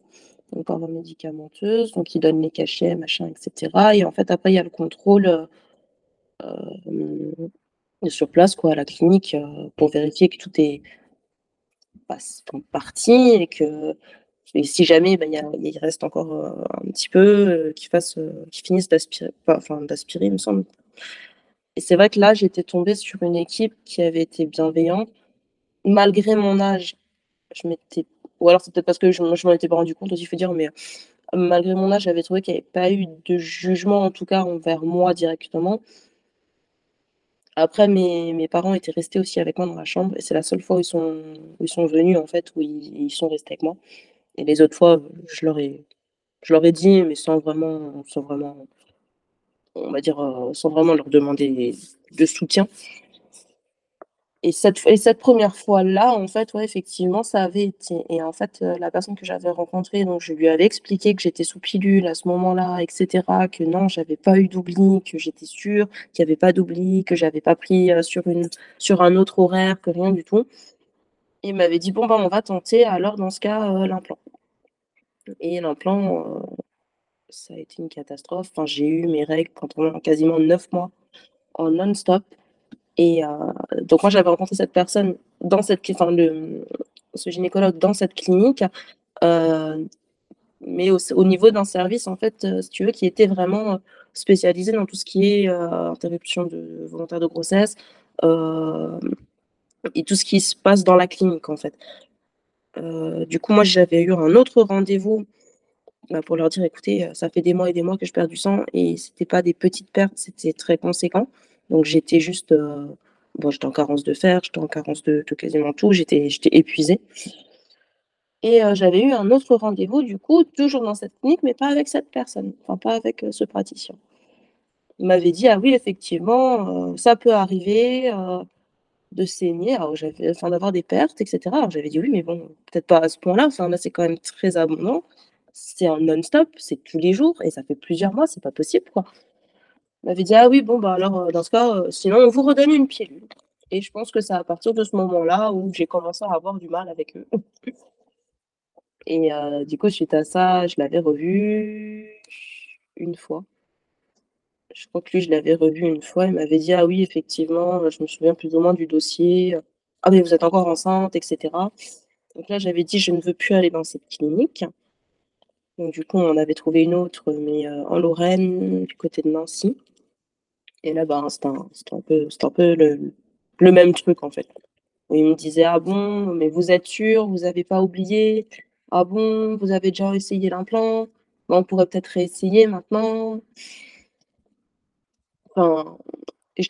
donc 0.54 0.66
par 0.66 0.80
médicamenteuse, 0.80 1.92
donc 1.92 2.16
ils 2.16 2.20
donnent 2.20 2.42
les 2.42 2.52
cachets, 2.52 2.96
machin, 2.96 3.28
etc. 3.28 3.72
Et 3.94 4.04
en 4.04 4.12
fait, 4.12 4.32
après, 4.32 4.52
il 4.52 4.56
y 4.56 4.60
a 4.60 4.64
le 4.64 4.70
contrôle 4.70 5.26
euh, 5.28 5.48
euh, 6.88 8.10
sur 8.10 8.30
place, 8.30 8.56
quoi, 8.56 8.72
à 8.72 8.76
la 8.76 8.86
clinique, 8.86 9.34
euh, 9.34 9.70
pour 9.76 9.90
vérifier 9.90 10.30
que 10.30 10.38
tout 10.38 10.52
est 10.58 10.82
parti 12.72 13.12
et 13.12 13.48
que 13.48 13.96
si 14.64 14.86
jamais 14.86 15.18
ben, 15.18 15.30
il 15.60 15.78
reste 15.80 16.04
encore 16.04 16.32
un 16.34 16.92
petit 16.92 17.10
peu, 17.10 17.74
qu'ils 17.76 17.90
qu'ils 17.90 18.66
finissent 18.66 18.88
d'aspirer, 18.88 19.34
enfin 19.48 19.82
d'aspirer, 19.82 20.28
il 20.28 20.34
me 20.34 20.38
semble. 20.38 20.64
Et 21.76 21.82
c'est 21.82 21.96
vrai 21.96 22.10
que 22.10 22.20
là, 22.20 22.34
j'étais 22.34 22.64
tombée 22.64 22.96
sur 22.96 23.22
une 23.24 23.36
équipe 23.36 23.76
qui 23.84 24.02
avait 24.02 24.22
été 24.22 24.46
bienveillante. 24.46 25.10
Malgré 25.86 26.36
mon 26.36 26.60
âge, 26.60 26.96
je 27.54 27.68
m'étais 27.68 28.06
ou 28.40 28.50
alors 28.50 28.62
c'est 28.62 28.74
peut-être 28.74 28.86
parce 28.86 29.00
que 29.00 29.12
je, 29.12 29.36
je 29.36 29.48
m'en 29.48 29.54
étais 29.54 29.68
pas 29.68 29.76
rendu 29.76 29.96
compte 29.96 30.12
aussi, 30.12 30.24
il 30.24 30.26
faut 30.28 30.36
dire, 30.36 30.54
mais 30.54 30.68
euh, 31.34 31.38
malgré 31.38 31.76
mon 31.76 31.92
âge, 31.92 32.04
j'avais 32.04 32.24
trouvé 32.24 32.42
qu'il 32.42 32.54
n'y 32.54 32.60
avait 32.60 32.68
pas 32.72 32.92
eu 32.92 33.06
de 33.26 33.38
jugement, 33.38 34.04
en 34.04 34.12
tout 34.12 34.26
cas 34.26 34.42
envers 34.44 34.84
moi 34.84 35.14
directement. 35.14 35.82
Après, 37.56 37.88
mes, 37.88 38.48
parents 38.48 38.76
étaient 38.76 38.92
restés 38.92 39.20
aussi 39.20 39.40
avec 39.40 39.58
moi 39.58 39.66
dans 39.66 39.74
la 39.76 39.84
chambre, 39.84 40.16
et 40.16 40.22
c'est 40.22 40.36
la 40.36 40.44
seule 40.44 40.62
fois 40.62 40.78
où 40.78 40.80
ils 40.80 40.84
sont, 40.84 41.16
ils 41.60 41.88
venus, 41.88 42.18
en 42.18 42.28
fait, 42.28 42.54
où 42.56 42.62
ils, 42.62 43.10
sont 43.10 43.28
restés 43.30 43.54
avec 43.54 43.64
moi. 43.64 43.76
Et 44.36 44.44
les 44.46 44.62
autres 44.62 44.78
fois, 44.78 45.02
je 45.28 45.46
leur 45.46 45.58
ai, 45.58 46.72
dit, 46.72 47.02
mais 47.02 47.16
sans 47.16 47.40
vraiment, 47.40 48.04
on 49.76 49.92
va 49.92 50.02
dire, 50.02 50.20
euh, 50.20 50.54
sans 50.54 50.70
vraiment 50.70 50.94
leur 50.94 51.10
demander 51.10 51.74
de 52.12 52.26
soutien. 52.28 52.68
Et 54.44 54.52
cette, 54.52 54.86
et 54.86 54.98
cette 54.98 55.18
première 55.18 55.56
fois-là, 55.56 56.14
en 56.14 56.28
fait, 56.28 56.54
ouais, 56.54 56.64
effectivement, 56.64 57.24
ça 57.24 57.44
avait 57.44 57.64
été. 57.64 58.04
Et 58.10 58.22
en 58.22 58.32
fait, 58.32 58.60
euh, 58.62 58.78
la 58.80 58.92
personne 58.92 59.16
que 59.16 59.26
j'avais 59.26 59.50
rencontrée, 59.50 60.06
donc 60.06 60.22
je 60.22 60.34
lui 60.34 60.48
avais 60.48 60.64
expliqué 60.66 61.16
que 61.16 61.22
j'étais 61.24 61.44
sous 61.44 61.60
pilule 61.60 62.06
à 62.08 62.14
ce 62.14 62.28
moment-là, 62.28 62.80
etc., 62.82 63.24
que 63.52 63.64
non, 63.64 63.88
j'avais 63.88 64.16
pas 64.16 64.38
eu 64.38 64.48
d'oubli, 64.48 65.02
que 65.02 65.18
j'étais 65.18 65.48
sûre 65.48 65.88
qu'il 66.14 66.24
n'y 66.24 66.30
avait 66.30 66.38
pas 66.38 66.54
d'oubli, 66.54 67.04
que 67.04 67.16
j'avais 67.16 67.42
pas 67.42 67.56
pris 67.56 67.92
euh, 67.92 68.04
sur, 68.04 68.28
une, 68.28 68.48
sur 68.78 69.02
un 69.02 69.16
autre 69.16 69.40
horaire, 69.40 69.82
que 69.82 69.90
rien 69.90 70.12
du 70.12 70.24
tout. 70.24 70.46
Il 71.44 71.56
m'avait 71.56 71.80
dit, 71.80 71.92
bon, 71.92 72.06
ben, 72.08 72.18
on 72.20 72.28
va 72.28 72.42
tenter 72.44 72.86
alors, 72.86 73.16
dans 73.16 73.32
ce 73.32 73.40
cas, 73.40 73.72
euh, 73.74 73.88
l'implant. 73.88 74.20
Et 75.40 75.60
l'implant, 75.62 76.42
ça 77.30 77.54
a 77.54 77.58
été 77.58 77.82
une 77.82 77.90
catastrophe. 77.90 78.50
Enfin, 78.52 78.66
j'ai 78.66 78.88
eu 78.88 79.08
mes 79.08 79.24
règles 79.24 79.52
pendant 79.52 80.00
quasiment 80.00 80.40
neuf 80.40 80.72
mois 80.72 80.92
en 81.56 81.72
non-stop. 81.72 82.24
Et 82.98 83.24
euh, 83.24 83.30
donc 83.84 84.04
moi 84.04 84.10
j'avais 84.10 84.30
rencontré 84.30 84.56
cette 84.56 84.72
personne 84.72 85.16
dans 85.42 85.62
cette, 85.62 85.88
enfin 85.92 86.12
le, 86.12 86.66
ce 87.14 87.30
gynécologue 87.30 87.78
dans 87.78 87.94
cette 87.94 88.14
clinique, 88.16 88.64
euh, 89.24 89.84
mais 90.62 90.90
au, 90.90 90.98
au 91.14 91.24
niveau 91.24 91.52
d'un 91.52 91.64
service 91.64 92.08
en 92.08 92.16
fait, 92.16 92.44
euh, 92.44 92.62
si 92.62 92.70
tu 92.70 92.86
veux, 92.86 92.92
qui 92.92 93.06
était 93.06 93.28
vraiment 93.28 93.80
spécialisé 94.14 94.72
dans 94.72 94.86
tout 94.86 94.96
ce 94.96 95.06
qui 95.06 95.26
est 95.26 95.48
interruption 95.48 96.46
de 96.46 96.86
volontaire 96.90 97.20
de 97.20 97.28
grossesse 97.28 97.76
et 99.94 100.04
tout 100.04 100.16
ce 100.16 100.26
qui 100.26 100.42
se 100.42 100.56
passe 100.56 100.84
dans 100.84 100.96
la 100.96 101.06
clinique 101.08 101.50
en 101.50 101.58
fait. 101.58 101.78
du 103.28 103.40
coup 103.40 103.54
moi 103.54 103.64
j'avais 103.64 104.02
eu 104.02 104.12
un 104.12 104.36
autre 104.36 104.64
rendez-vous 104.64 105.28
bah, 106.10 106.22
pour 106.24 106.36
leur 106.36 106.50
dire 106.50 106.64
écoutez 106.64 107.12
ça 107.14 107.30
fait 107.30 107.42
des 107.44 107.54
mois 107.54 107.70
et 107.70 107.74
des 107.74 107.84
mois 107.84 107.96
que 107.96 108.08
je 108.08 108.14
perds 108.14 108.28
du 108.28 108.38
sang 108.38 108.64
et 108.74 108.98
c'était 108.98 109.26
pas 109.26 109.44
des 109.44 109.54
petites 109.54 109.92
pertes, 109.92 110.14
c'était 110.16 110.54
très 110.54 110.80
conséquent. 110.80 111.28
Donc 111.70 111.86
j'étais 111.86 112.20
juste, 112.20 112.52
euh, 112.52 112.88
bon, 113.36 113.52
j'étais 113.52 113.66
en 113.66 113.72
carence 113.72 114.04
de 114.04 114.14
fer, 114.14 114.40
j'étais 114.44 114.60
en 114.60 114.68
carence 114.68 115.04
de, 115.04 115.22
quasiment 115.22 115.74
tout, 115.74 115.92
j'étais, 115.92 116.28
épuisée. 116.52 117.02
Et 118.44 118.64
euh, 118.64 118.76
j'avais 118.76 119.02
eu 119.02 119.12
un 119.12 119.32
autre 119.32 119.56
rendez-vous, 119.56 120.04
du 120.04 120.18
coup, 120.18 120.44
toujours 120.44 120.84
dans 120.84 120.96
cette 120.96 121.14
clinique, 121.20 121.42
mais 121.44 121.54
pas 121.54 121.68
avec 121.68 121.88
cette 121.88 122.10
personne, 122.10 122.54
enfin 122.64 122.78
pas 122.78 122.96
avec 122.96 123.24
euh, 123.24 123.32
ce 123.32 123.44
praticien. 123.44 123.96
Il 125.00 125.08
m'avait 125.08 125.32
dit, 125.32 125.48
ah 125.48 125.60
oui, 125.60 125.74
effectivement, 125.74 126.98
ça 126.98 127.16
peut 127.16 127.34
arriver 127.34 128.12
de 129.12 129.26
saigner, 129.26 129.78
enfin 129.78 130.50
d'avoir 130.50 130.72
des 130.72 130.84
pertes, 130.84 131.22
etc. 131.22 131.40
Alors 131.54 131.72
j'avais 131.72 131.90
dit, 131.90 132.00
oui, 132.00 132.10
mais 132.10 132.24
bon, 132.24 132.50
peut-être 132.72 132.88
pas 132.88 133.00
à 133.00 133.10
ce 133.10 133.20
point-là, 133.20 133.48
enfin 133.48 133.70
là 133.70 133.78
c'est 133.78 133.92
quand 133.92 134.04
même 134.04 134.18
très 134.18 134.58
abondant, 134.58 135.04
c'est 135.54 135.88
en 135.88 136.00
non-stop, 136.00 136.50
c'est 136.58 136.84
tous 136.84 136.98
les 136.98 137.14
jours, 137.14 137.36
et 137.44 137.52
ça 137.52 137.64
fait 137.64 137.76
plusieurs 137.76 138.14
mois, 138.14 138.28
c'est 138.28 138.42
pas 138.42 138.52
possible, 138.52 138.86
quoi 138.92 139.06
m'avait 140.04 140.24
dit 140.24 140.36
Ah 140.36 140.50
oui, 140.50 140.62
bon, 140.62 140.80
bah 140.80 140.94
alors, 140.94 141.20
euh, 141.20 141.32
dans 141.32 141.44
ce 141.44 141.50
cas, 141.50 141.70
euh, 141.70 141.92
sinon, 141.92 142.18
on 142.18 142.30
vous 142.30 142.44
redonne 142.44 142.72
une 142.72 142.88
pilule. 142.88 143.28
Et 143.72 143.82
je 143.82 143.92
pense 143.92 144.12
que 144.12 144.22
c'est 144.22 144.34
à 144.34 144.44
partir 144.44 144.74
de 144.74 144.84
ce 144.84 144.96
moment-là 144.96 145.52
où 145.52 145.74
j'ai 145.74 145.88
commencé 145.88 146.24
à 146.26 146.34
avoir 146.34 146.56
du 146.56 146.70
mal 146.70 146.90
avec 146.90 147.18
eux. 147.18 147.28
Et 149.06 149.34
euh, 149.34 149.64
du 149.66 149.78
coup, 149.78 149.90
suite 149.90 150.14
à 150.14 150.24
ça, 150.24 150.68
je 150.68 150.76
l'avais 150.78 151.00
revu 151.00 152.10
une 152.98 153.16
fois. 153.16 153.44
Je 154.76 154.88
crois 154.88 155.02
que 155.02 155.12
lui, 155.14 155.22
je 155.22 155.30
l'avais 155.32 155.56
revu 155.56 155.82
une 155.82 156.02
fois. 156.02 156.28
Il 156.28 156.34
m'avait 156.34 156.60
dit 156.60 156.74
Ah 156.74 156.86
oui, 156.86 157.02
effectivement, 157.04 157.90
je 157.90 158.02
me 158.02 158.08
souviens 158.08 158.36
plus 158.36 158.56
ou 158.56 158.60
moins 158.60 158.74
du 158.74 158.86
dossier. 158.88 159.58
Ah, 160.04 160.12
mais 160.12 160.22
vous 160.22 160.34
êtes 160.34 160.44
encore 160.44 160.68
enceinte, 160.68 161.16
etc. 161.16 161.38
Donc 162.36 162.50
là, 162.50 162.60
j'avais 162.60 162.84
dit: 162.84 163.00
«Je 163.00 163.12
ne 163.12 163.22
veux 163.22 163.34
plus 163.34 163.56
aller 163.56 163.70
dans 163.72 163.84
cette 163.84 164.08
clinique». 164.08 164.66
Donc 165.78 165.94
du 165.94 166.06
coup, 166.06 166.20
on 166.20 166.38
avait 166.38 166.54
trouvé 166.54 166.84
une 166.84 166.94
autre, 166.96 167.32
mais 167.34 167.68
en 167.70 167.98
Lorraine, 168.00 168.86
du 168.86 168.96
côté 168.96 169.22
de 169.22 169.30
Nancy 169.30 169.78
et 170.88 170.94
là, 170.94 171.06
ben, 171.06 171.30
c'était 171.30 171.48
un 171.48 171.54
un 171.94 172.02
peu 172.02 172.28
un 172.44 172.50
peu 172.50 172.76
le 172.76 173.14
le 173.60 173.72
même 173.72 173.94
truc, 173.94 174.24
en 174.24 174.32
fait. 174.32 174.48
Où 175.10 175.16
il 175.16 175.26
me 175.26 175.36
disait: 175.36 175.64
«Ah 175.66 175.80
bon, 175.80 176.28
mais 176.36 176.50
vous 176.50 176.72
êtes 176.72 176.88
sûr? 176.88 177.28
Vous 177.28 177.46
avez 177.46 177.64
pas 177.66 177.82
oublié? 177.84 178.48
Ah 178.92 179.04
bon, 179.06 179.58
vous 179.58 179.72
avez 179.72 179.92
déjà 179.92 180.16
essayé 180.16 180.50
l'implant? 180.50 181.08
Bah, 181.50 181.58
on 181.58 181.64
pourrait 181.64 181.88
peut-être 181.88 182.08
réessayer 182.08 182.68
maintenant». 182.68 183.42
Enfin 185.56 185.98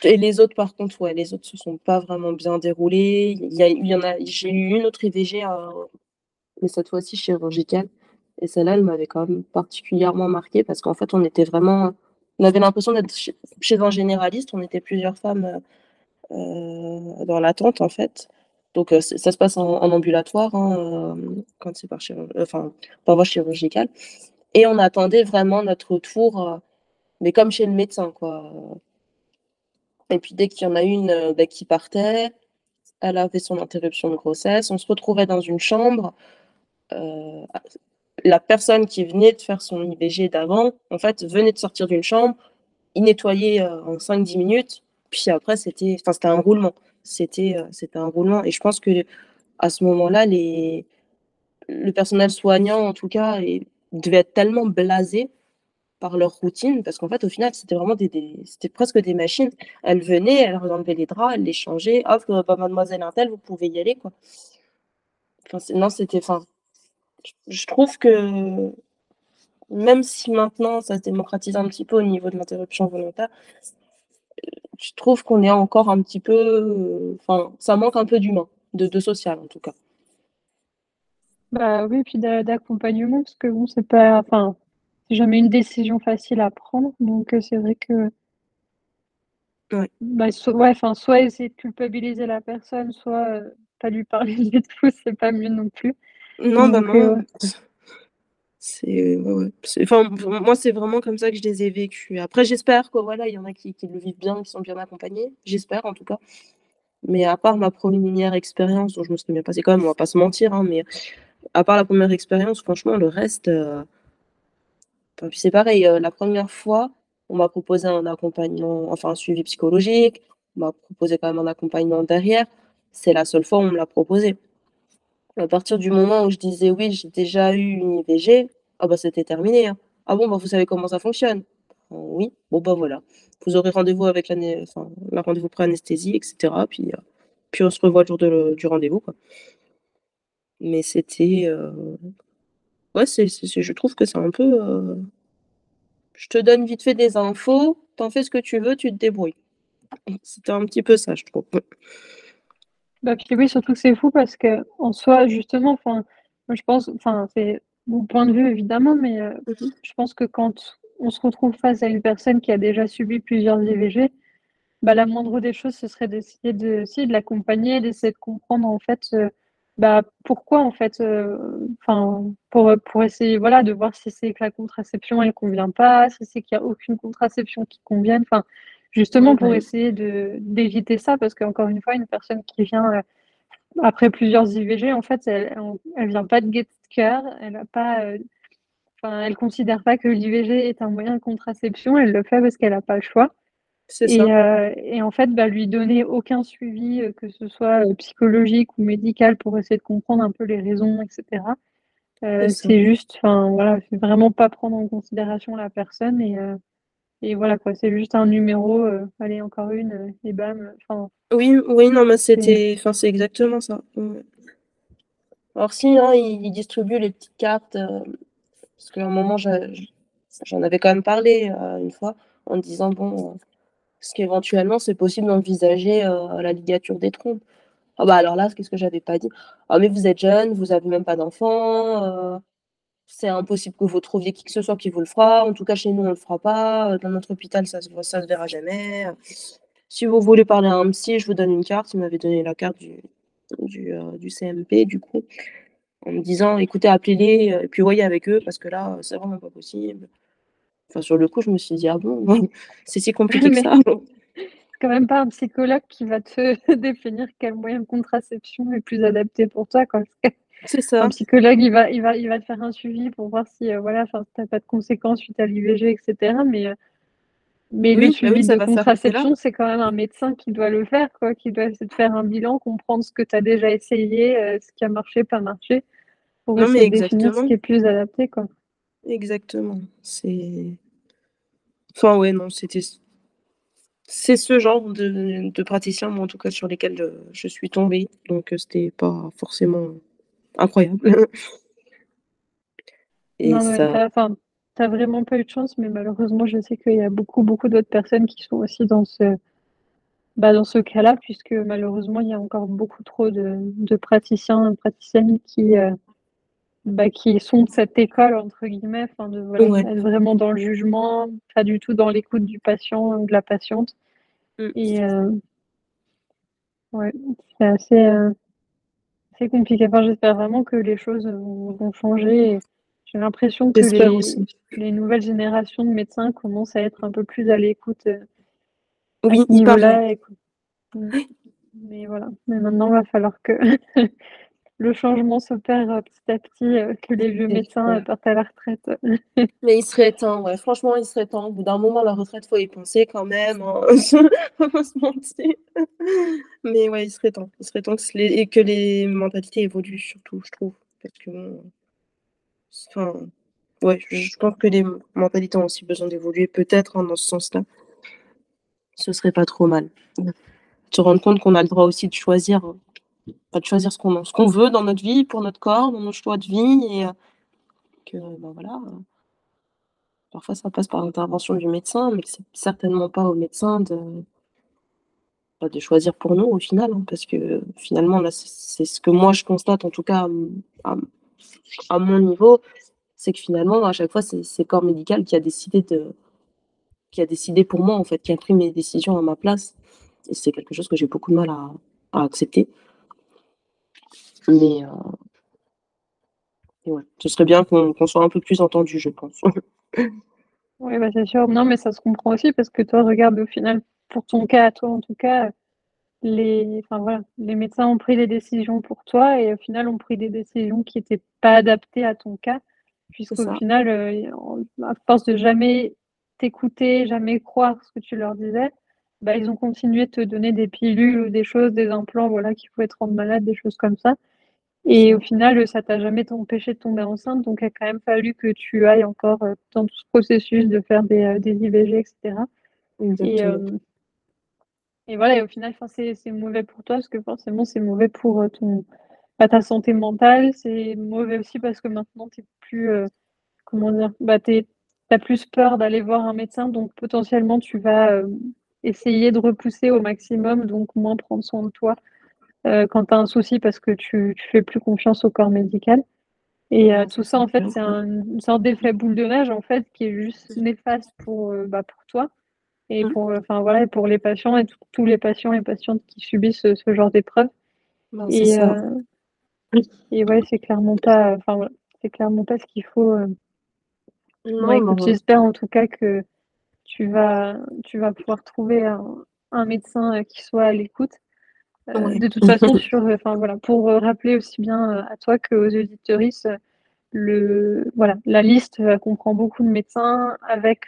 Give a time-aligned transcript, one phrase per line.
[0.03, 3.37] et les autres par contre, ouais, les autres se sont pas vraiment bien déroulés.
[3.51, 5.87] Y a y a j'ai eu une autre IVG, heu,
[6.61, 7.89] mais cette fois-ci chirurgicale
[8.41, 11.93] et celle-là, elle m'avait quand même particulièrement marquée parce qu'en fait, on était vraiment
[12.39, 13.13] on avait l'impression d'être
[13.61, 14.49] chez un généraliste.
[14.53, 15.61] On était plusieurs femmes,
[16.31, 18.29] heu, dans l'attente, en fait.
[18.75, 21.99] Donc heu, ç ça se passe en ambulatoire, hein, hem, quand c'est par
[22.39, 22.73] enfin,
[23.05, 23.89] par voie chirurgicale
[24.55, 26.59] et on attendait vraiment notre tour,
[27.21, 28.51] mais comme chez le médecin, quoi,
[30.09, 32.31] et puis dès qu'il y en a une, bah, qui partait,
[33.01, 36.13] elle avait son interruption de grossesse, on se retrouvait dans une chambre,
[38.23, 42.03] la personne qui venait de faire son IVG d'avant, en fait, venait de sortir d'une
[42.03, 42.35] chambre,
[42.95, 46.73] il nettoyait, heu, en 5-10 minutes, puis après c'était un roulement.
[47.03, 49.03] C'était, heu, c'était un roulement et je pense qu'à
[49.69, 50.85] ce moment-là, les
[51.69, 53.39] le personnel soignant, en tout cas,
[53.93, 55.29] devait être tellement blasé
[55.99, 58.11] par leur routine parce qu'en fait, au final, c'était vraiment des
[58.45, 59.51] c'était presque des machines.
[59.83, 63.67] Elles venaient, elles enlevaient les draps, elles les changeaient: «Hop, bah, mademoiselle untel, vous pouvez
[63.69, 64.11] y aller», quoi.
[65.73, 66.43] Non, c'était enfin,
[67.47, 68.71] je trouve que
[69.69, 73.29] même si maintenant ça se démocratise un petit peu au niveau de l'interruption volontaire,
[74.79, 78.87] je trouve qu'on est encore un petit peu, enfin, ça manque un peu d'humain, de
[78.87, 79.73] de social, en tout cas.
[81.51, 84.55] Bah, oui, puis d'a d'accompagnement parce que bon, c'est pas enfin,
[85.09, 88.11] c'est jamais une décision facile à prendre donc heu, c'est vrai que
[89.71, 89.89] Ouais.
[89.99, 94.35] bah, so ouais, enfin, soit essayer de culpabiliser la personne, soit, heu, pas lui parler
[94.35, 95.93] du tout, c'est pas mieux non plus
[96.39, 97.23] Non, bah, non, ouais.
[98.59, 101.69] c'est ouais, ouais, c'est enfin, m moi, c'est vraiment comme ça que je les ai
[101.69, 102.19] vécus.
[102.19, 104.61] Après, j'espère que, voilà, il y en a qui qui le vivent bien, qui sont
[104.61, 106.17] bien accompagnés, j'espère, en tout cas.
[107.07, 109.87] Mais à part ma 1re expérience où je me suis bien passée quand même, on
[109.89, 110.85] va pas se mentir, hein, mais
[111.53, 113.85] à part la 1re expérience, franchement, le reste, enfin,
[115.29, 116.91] puis c'est pareil, la 1re fois,
[117.29, 120.21] on m'a proposé un accompagnement, enfin, un suivi psychologique,
[120.57, 122.45] on m'a proposé quand même un accompagnement derrière.
[122.93, 124.37] C'est la seule fois où on me l'a proposé.
[125.37, 128.97] À partir du moment où je disais: «Oui, j'ai déjà eu une IVG», ah bah,
[128.97, 129.77] c'était terminé, hein.
[130.07, 131.43] «Ah bon, bah, vous savez comment ça fonctionne?»
[131.91, 132.33] «Oui».
[132.51, 133.01] «Bon, bah, voilà,
[133.45, 136.97] vous aurez rendez-vous avec l'ané enfin, le rendez-vous pré-anesthésie et cetera, puis, heu,
[137.51, 138.17] puis on se revoit le jour
[138.55, 139.13] du rendez-vous, quoi».
[140.59, 141.97] Mais c'était, heu,
[142.95, 144.97] ouais, je trouve que c'est un peu, heu
[146.13, 148.89] je te donne vite fait des infos, tu en fais ce que tu veux, tu
[148.91, 149.35] te débrouilles.
[150.23, 151.45] C'était un petit peu ça, je trouve.
[153.07, 156.03] Bah, puis oui, surtout que c'est fou parce qu'en soi, justement, enfin,
[156.49, 159.69] je pense enfin, c'est mon point de vue, évidemment, mais heu, Mmh mh.
[159.81, 163.19] je pense que quand on se retrouve face à une personne qui a déjà subi
[163.21, 164.11] plusieurs IVG,
[164.81, 168.67] bah, la moindre des choses, ce serait d'essayer de si, de l'accompagner, d'essayer de comprendre,
[168.67, 169.31] en fait, heu,
[169.77, 171.39] bah, pourquoi, en fait, heu,
[171.81, 176.09] enfin, pour, pour essayer, voilà, de voir si c'est que la contraception, elle convient pas,
[176.09, 178.43] si c'est qu'il y a aucune contraception qui convienne, enfin,
[178.91, 183.01] justement, pour essayer de d'éviter ça parce qu'encore une fois, une personne qui vient, heu,
[183.83, 185.55] après plusieurs IVG, en fait, elle
[185.97, 188.03] elle vient pas de cœur, elle a pas,
[189.03, 192.57] enfin, elle considère pas que l'IVG est un moyen de contraception, elle le fait parce
[192.57, 193.33] qu'elle a pas le choix.
[194.01, 194.69] Et ça.
[194.69, 199.37] heu et en fait, bah, lui donner aucun suivi, que ce soit, psychologique ou médical
[199.37, 201.55] pour essayer de comprendre un peu les raisons et cetera,
[202.49, 206.37] C'est juste enfin, voilà, vraiment pas prendre en considération la personne et
[207.21, 211.09] et voilà, quoi, c'est juste un numéro, heu, allez, encore une, heu et bam, enfin
[211.33, 213.81] Oui, oui, non, mais c'est c'était enfin, c'est exactement ça.
[215.55, 217.77] Alors si, hein, ils ils distribuent les petites cartes,
[218.77, 221.51] parce qu'à un moment, j'en avais quand même parlé,
[221.81, 223.33] une fois, en disant: «Bon,
[224.01, 227.43] est-ce qu'éventuellement c'est possible d'envisager, la ligature des trompes?»
[227.99, 229.29] ah bah, alors là, qu'est-ce que j'avais pas dit?
[229.69, 232.41] «Ah mais vous êtes jeune, vous avez même pas d'enfant,
[233.07, 235.45] c'est impossible que vous trouviez qui que ce soit qui vous le fera.
[235.45, 238.03] En tout cas, chez nous, on le fera pas, dans notre hôpital, ça se voit
[238.03, 239.07] ça se verra jamais.
[239.89, 241.93] Si vous voulez parler à un psy, je vous donne une carte».
[241.93, 243.01] Il m'avait donné la carte du
[243.59, 245.23] du, du CMP, du coup,
[246.05, 249.17] en me disant: «Écoutez, appelez-les, heu, et puis voyez avec eux parce que là, c'est
[249.17, 250.09] vraiment pas possible».
[250.91, 252.25] Enfin, sur le coup, je me suis dit: «Ah bon?
[252.85, 253.75] C'est si compliqué que ça?»
[254.71, 258.81] c'est quand même pas un psychologue qui va te définir quel moyen de contraception est
[258.81, 260.03] plus adapté pour toi, quoi.
[260.65, 261.09] C'est Un ça.
[261.09, 263.77] psychologue, il va il va il va te faire un suivi pour voir si, heu,
[263.79, 266.75] voilà, tu as pas de conséquences suite à l'IVG et cetera mais heu
[267.71, 270.51] Mais le Oui, bah oui, suivi ça de contraception, c'est quand même un médecin qui
[270.53, 273.35] doit le faire, quoi, qui doit essayer de faire un bilan, comprendre ce que tu
[273.35, 275.83] as déjà essayé, heu, ce qui a marché, pas marché,
[276.45, 278.47] pour Non, essayer de définir ce qui est plus adapté, quoi.
[279.05, 280.77] Exactement, c'est
[281.95, 282.81] enfin, ouais, non, c'était
[284.05, 287.69] c'est ce genre de de praticien, moi, en tout cas, sur lesquels, heu, je suis
[287.69, 289.89] tombée, donc c'était pas forcément
[290.57, 290.99] incroyable.
[293.39, 294.35] Et Non, ça as enfin,
[294.75, 297.43] tu as vraiment pas eu de chance, mais malheureusement, je sais qu'il y a beaucoup,
[297.43, 299.35] beaucoup d'autres personnes qui sont aussi dans ce
[300.37, 304.75] bah, dans ce cas-là, puisque malheureusement, il y a encore beaucoup trop de de praticiens,
[304.75, 305.91] praticiennes qui, heu,
[306.85, 309.81] bah, qui sont de «cette école» entre guillemets, enfin de voilà, Ouais.
[309.81, 313.41] être vraiment dans le jugement, pas du tout dans l'écoute du patient ou de la
[313.41, 313.95] patiente
[314.59, 314.69] Mmh.
[314.75, 315.41] et heu
[316.93, 317.13] ouais,
[317.57, 318.05] c'est assez,
[319.49, 319.87] compliqué.
[319.87, 322.59] Enfin, j'espère vraiment que les choses vont changer
[323.05, 324.45] j'ai l'impression que les aussi.
[324.73, 328.27] les nouvelles générations de médecins commencent à être un peu plus à l'écoute, heu,
[329.27, 329.79] à Oui, ce il paraît.
[329.81, 330.19] niveau-là et
[331.73, 333.53] mais voilà, mais maintenant, va falloir que
[334.79, 338.05] le changement s'opère, heu, petit à petit, heu, que les vieux médecins, J'espère.
[338.05, 338.89] partent à la retraite.
[339.63, 341.47] Mais il serait temps, ouais, franchement, il serait temps.
[341.47, 343.81] Au bout d'un moment, la retraite, faut y penser quand même, hein,
[344.59, 345.53] on va pas se mentir.
[346.63, 347.49] Mais ouais, il serait temps.
[347.59, 350.73] Il serait temps que les que les mentalités évoluent surtout, je trouve.
[351.01, 351.31] Parce que
[352.95, 353.13] enfin,
[353.81, 354.83] ouais, je pense que les
[355.15, 357.63] mentalités ont aussi besoin d'évoluer peut-être, hein, dans ce sens-là.
[358.95, 359.89] Ce serait pas trop mal.
[360.19, 360.31] Mmh.
[360.91, 362.75] Se rendre compte qu'on a le droit aussi de choisir, bah,
[363.27, 366.37] de choisir ce qu'on qu'on veut dans notre vie, pour notre corps, dans nos choix
[366.37, 367.11] de vie et heu,
[368.05, 369.03] que, bah, voilà, heu
[370.31, 373.97] parfois ça passe par l'intervention du médecin, mais c'est certainement pas au médecin de
[375.61, 379.09] bah, de choisir pour nous au final, hein, parce que finalement, là, c'est ce que
[379.09, 380.27] moi je constate en tout cas
[381.89, 382.61] à mon niveau,
[383.15, 386.13] c'est que finalement, à chaque fois, c'est le corps médical qui a décidé de
[387.11, 389.75] qui a décidé pour moi, en fait, qui a pris mes décisions à ma place
[390.29, 392.67] et c'est quelque chose que j'ai beaucoup de mal à accepter.
[394.47, 394.83] Mais
[396.87, 399.41] et ouais, ce serait bien qu'on soit un peu plus entendus, je pense.
[400.79, 401.47] Oui, bah, c'est sûr.
[401.47, 404.65] Non, mais ça se comprend aussi parce que toi, regarde, au final, pour ton cas
[404.65, 405.49] à toi, en tout cas,
[406.21, 409.97] les enfin, voilà, les médecins ont pris des décisions pour toi et au final, ont
[409.97, 412.59] pris des décisions qui étaient pas adaptées à ton cas.
[413.11, 415.95] Puisqu'au final, en à force de jamais
[416.37, 418.69] t'écouter, jamais croire ce que tu leur disais,
[419.21, 422.53] bah, ils ont continué de te donner des pilules ou des choses, des implants, voilà,
[422.53, 424.13] qui pouvaient te rendre malade, des choses comme ça
[424.87, 427.99] et au final, ça t'a jamais empêché de tomber enceinte, donc il a quand même
[428.05, 431.51] fallu que tu ailles encore, heu, dans tout ce processus de faire des, heu, des
[431.53, 432.45] IVG et cetera
[435.09, 438.43] et voilà et au final, c'est mauvais pour toi parce que forcément, c'est mauvais pour,
[438.51, 438.83] ton
[439.39, 440.51] bah, ta santé mentale.
[440.53, 442.89] C'est mauvais aussi parce que maintenant, tu plus,
[443.63, 444.11] comment dire?
[444.19, 444.65] Bah, tu
[445.11, 448.21] as plus peur d'aller voir un médecin, donc potentiellement, tu vas,
[448.83, 451.95] essayer de repousser au maximum, donc moins prendre soin de toi,
[452.65, 455.49] heu, quand tu as un souci parce que tu tu fais plus confiance au corps
[455.49, 456.03] médical
[456.71, 459.61] et Non, tout ça, en fait, c'est un une sorte d'effet boule de neige, en
[459.61, 462.29] fait, qui est juste néfaste pour, heu, bah, pour toi
[462.89, 463.09] et Mmh.
[463.13, 466.19] pour, enfin, voilà et pour les patients et tous tous les patients et patientes qui
[466.21, 467.49] subissent ce ce genre d'épreuve
[468.11, 468.51] Ben, et
[470.11, 473.15] et ouais, c'est clairement pas, enfin, voilà, c'est clairement pas ce qu'il faut,
[474.99, 476.23] j'espère en tout cas que
[476.85, 481.13] tu vas tu vas pouvoir trouver un un médecin, qui soit à l'écoute.
[481.93, 482.19] Ouais.
[482.19, 485.37] de toute façon sur, heu, enfin, voilà, pour, heu, rappeler aussi bien, heu, à toi
[485.39, 486.47] qu'aux auditrices,
[487.13, 490.87] le voilà, la liste, comprend beaucoup de médecins avec,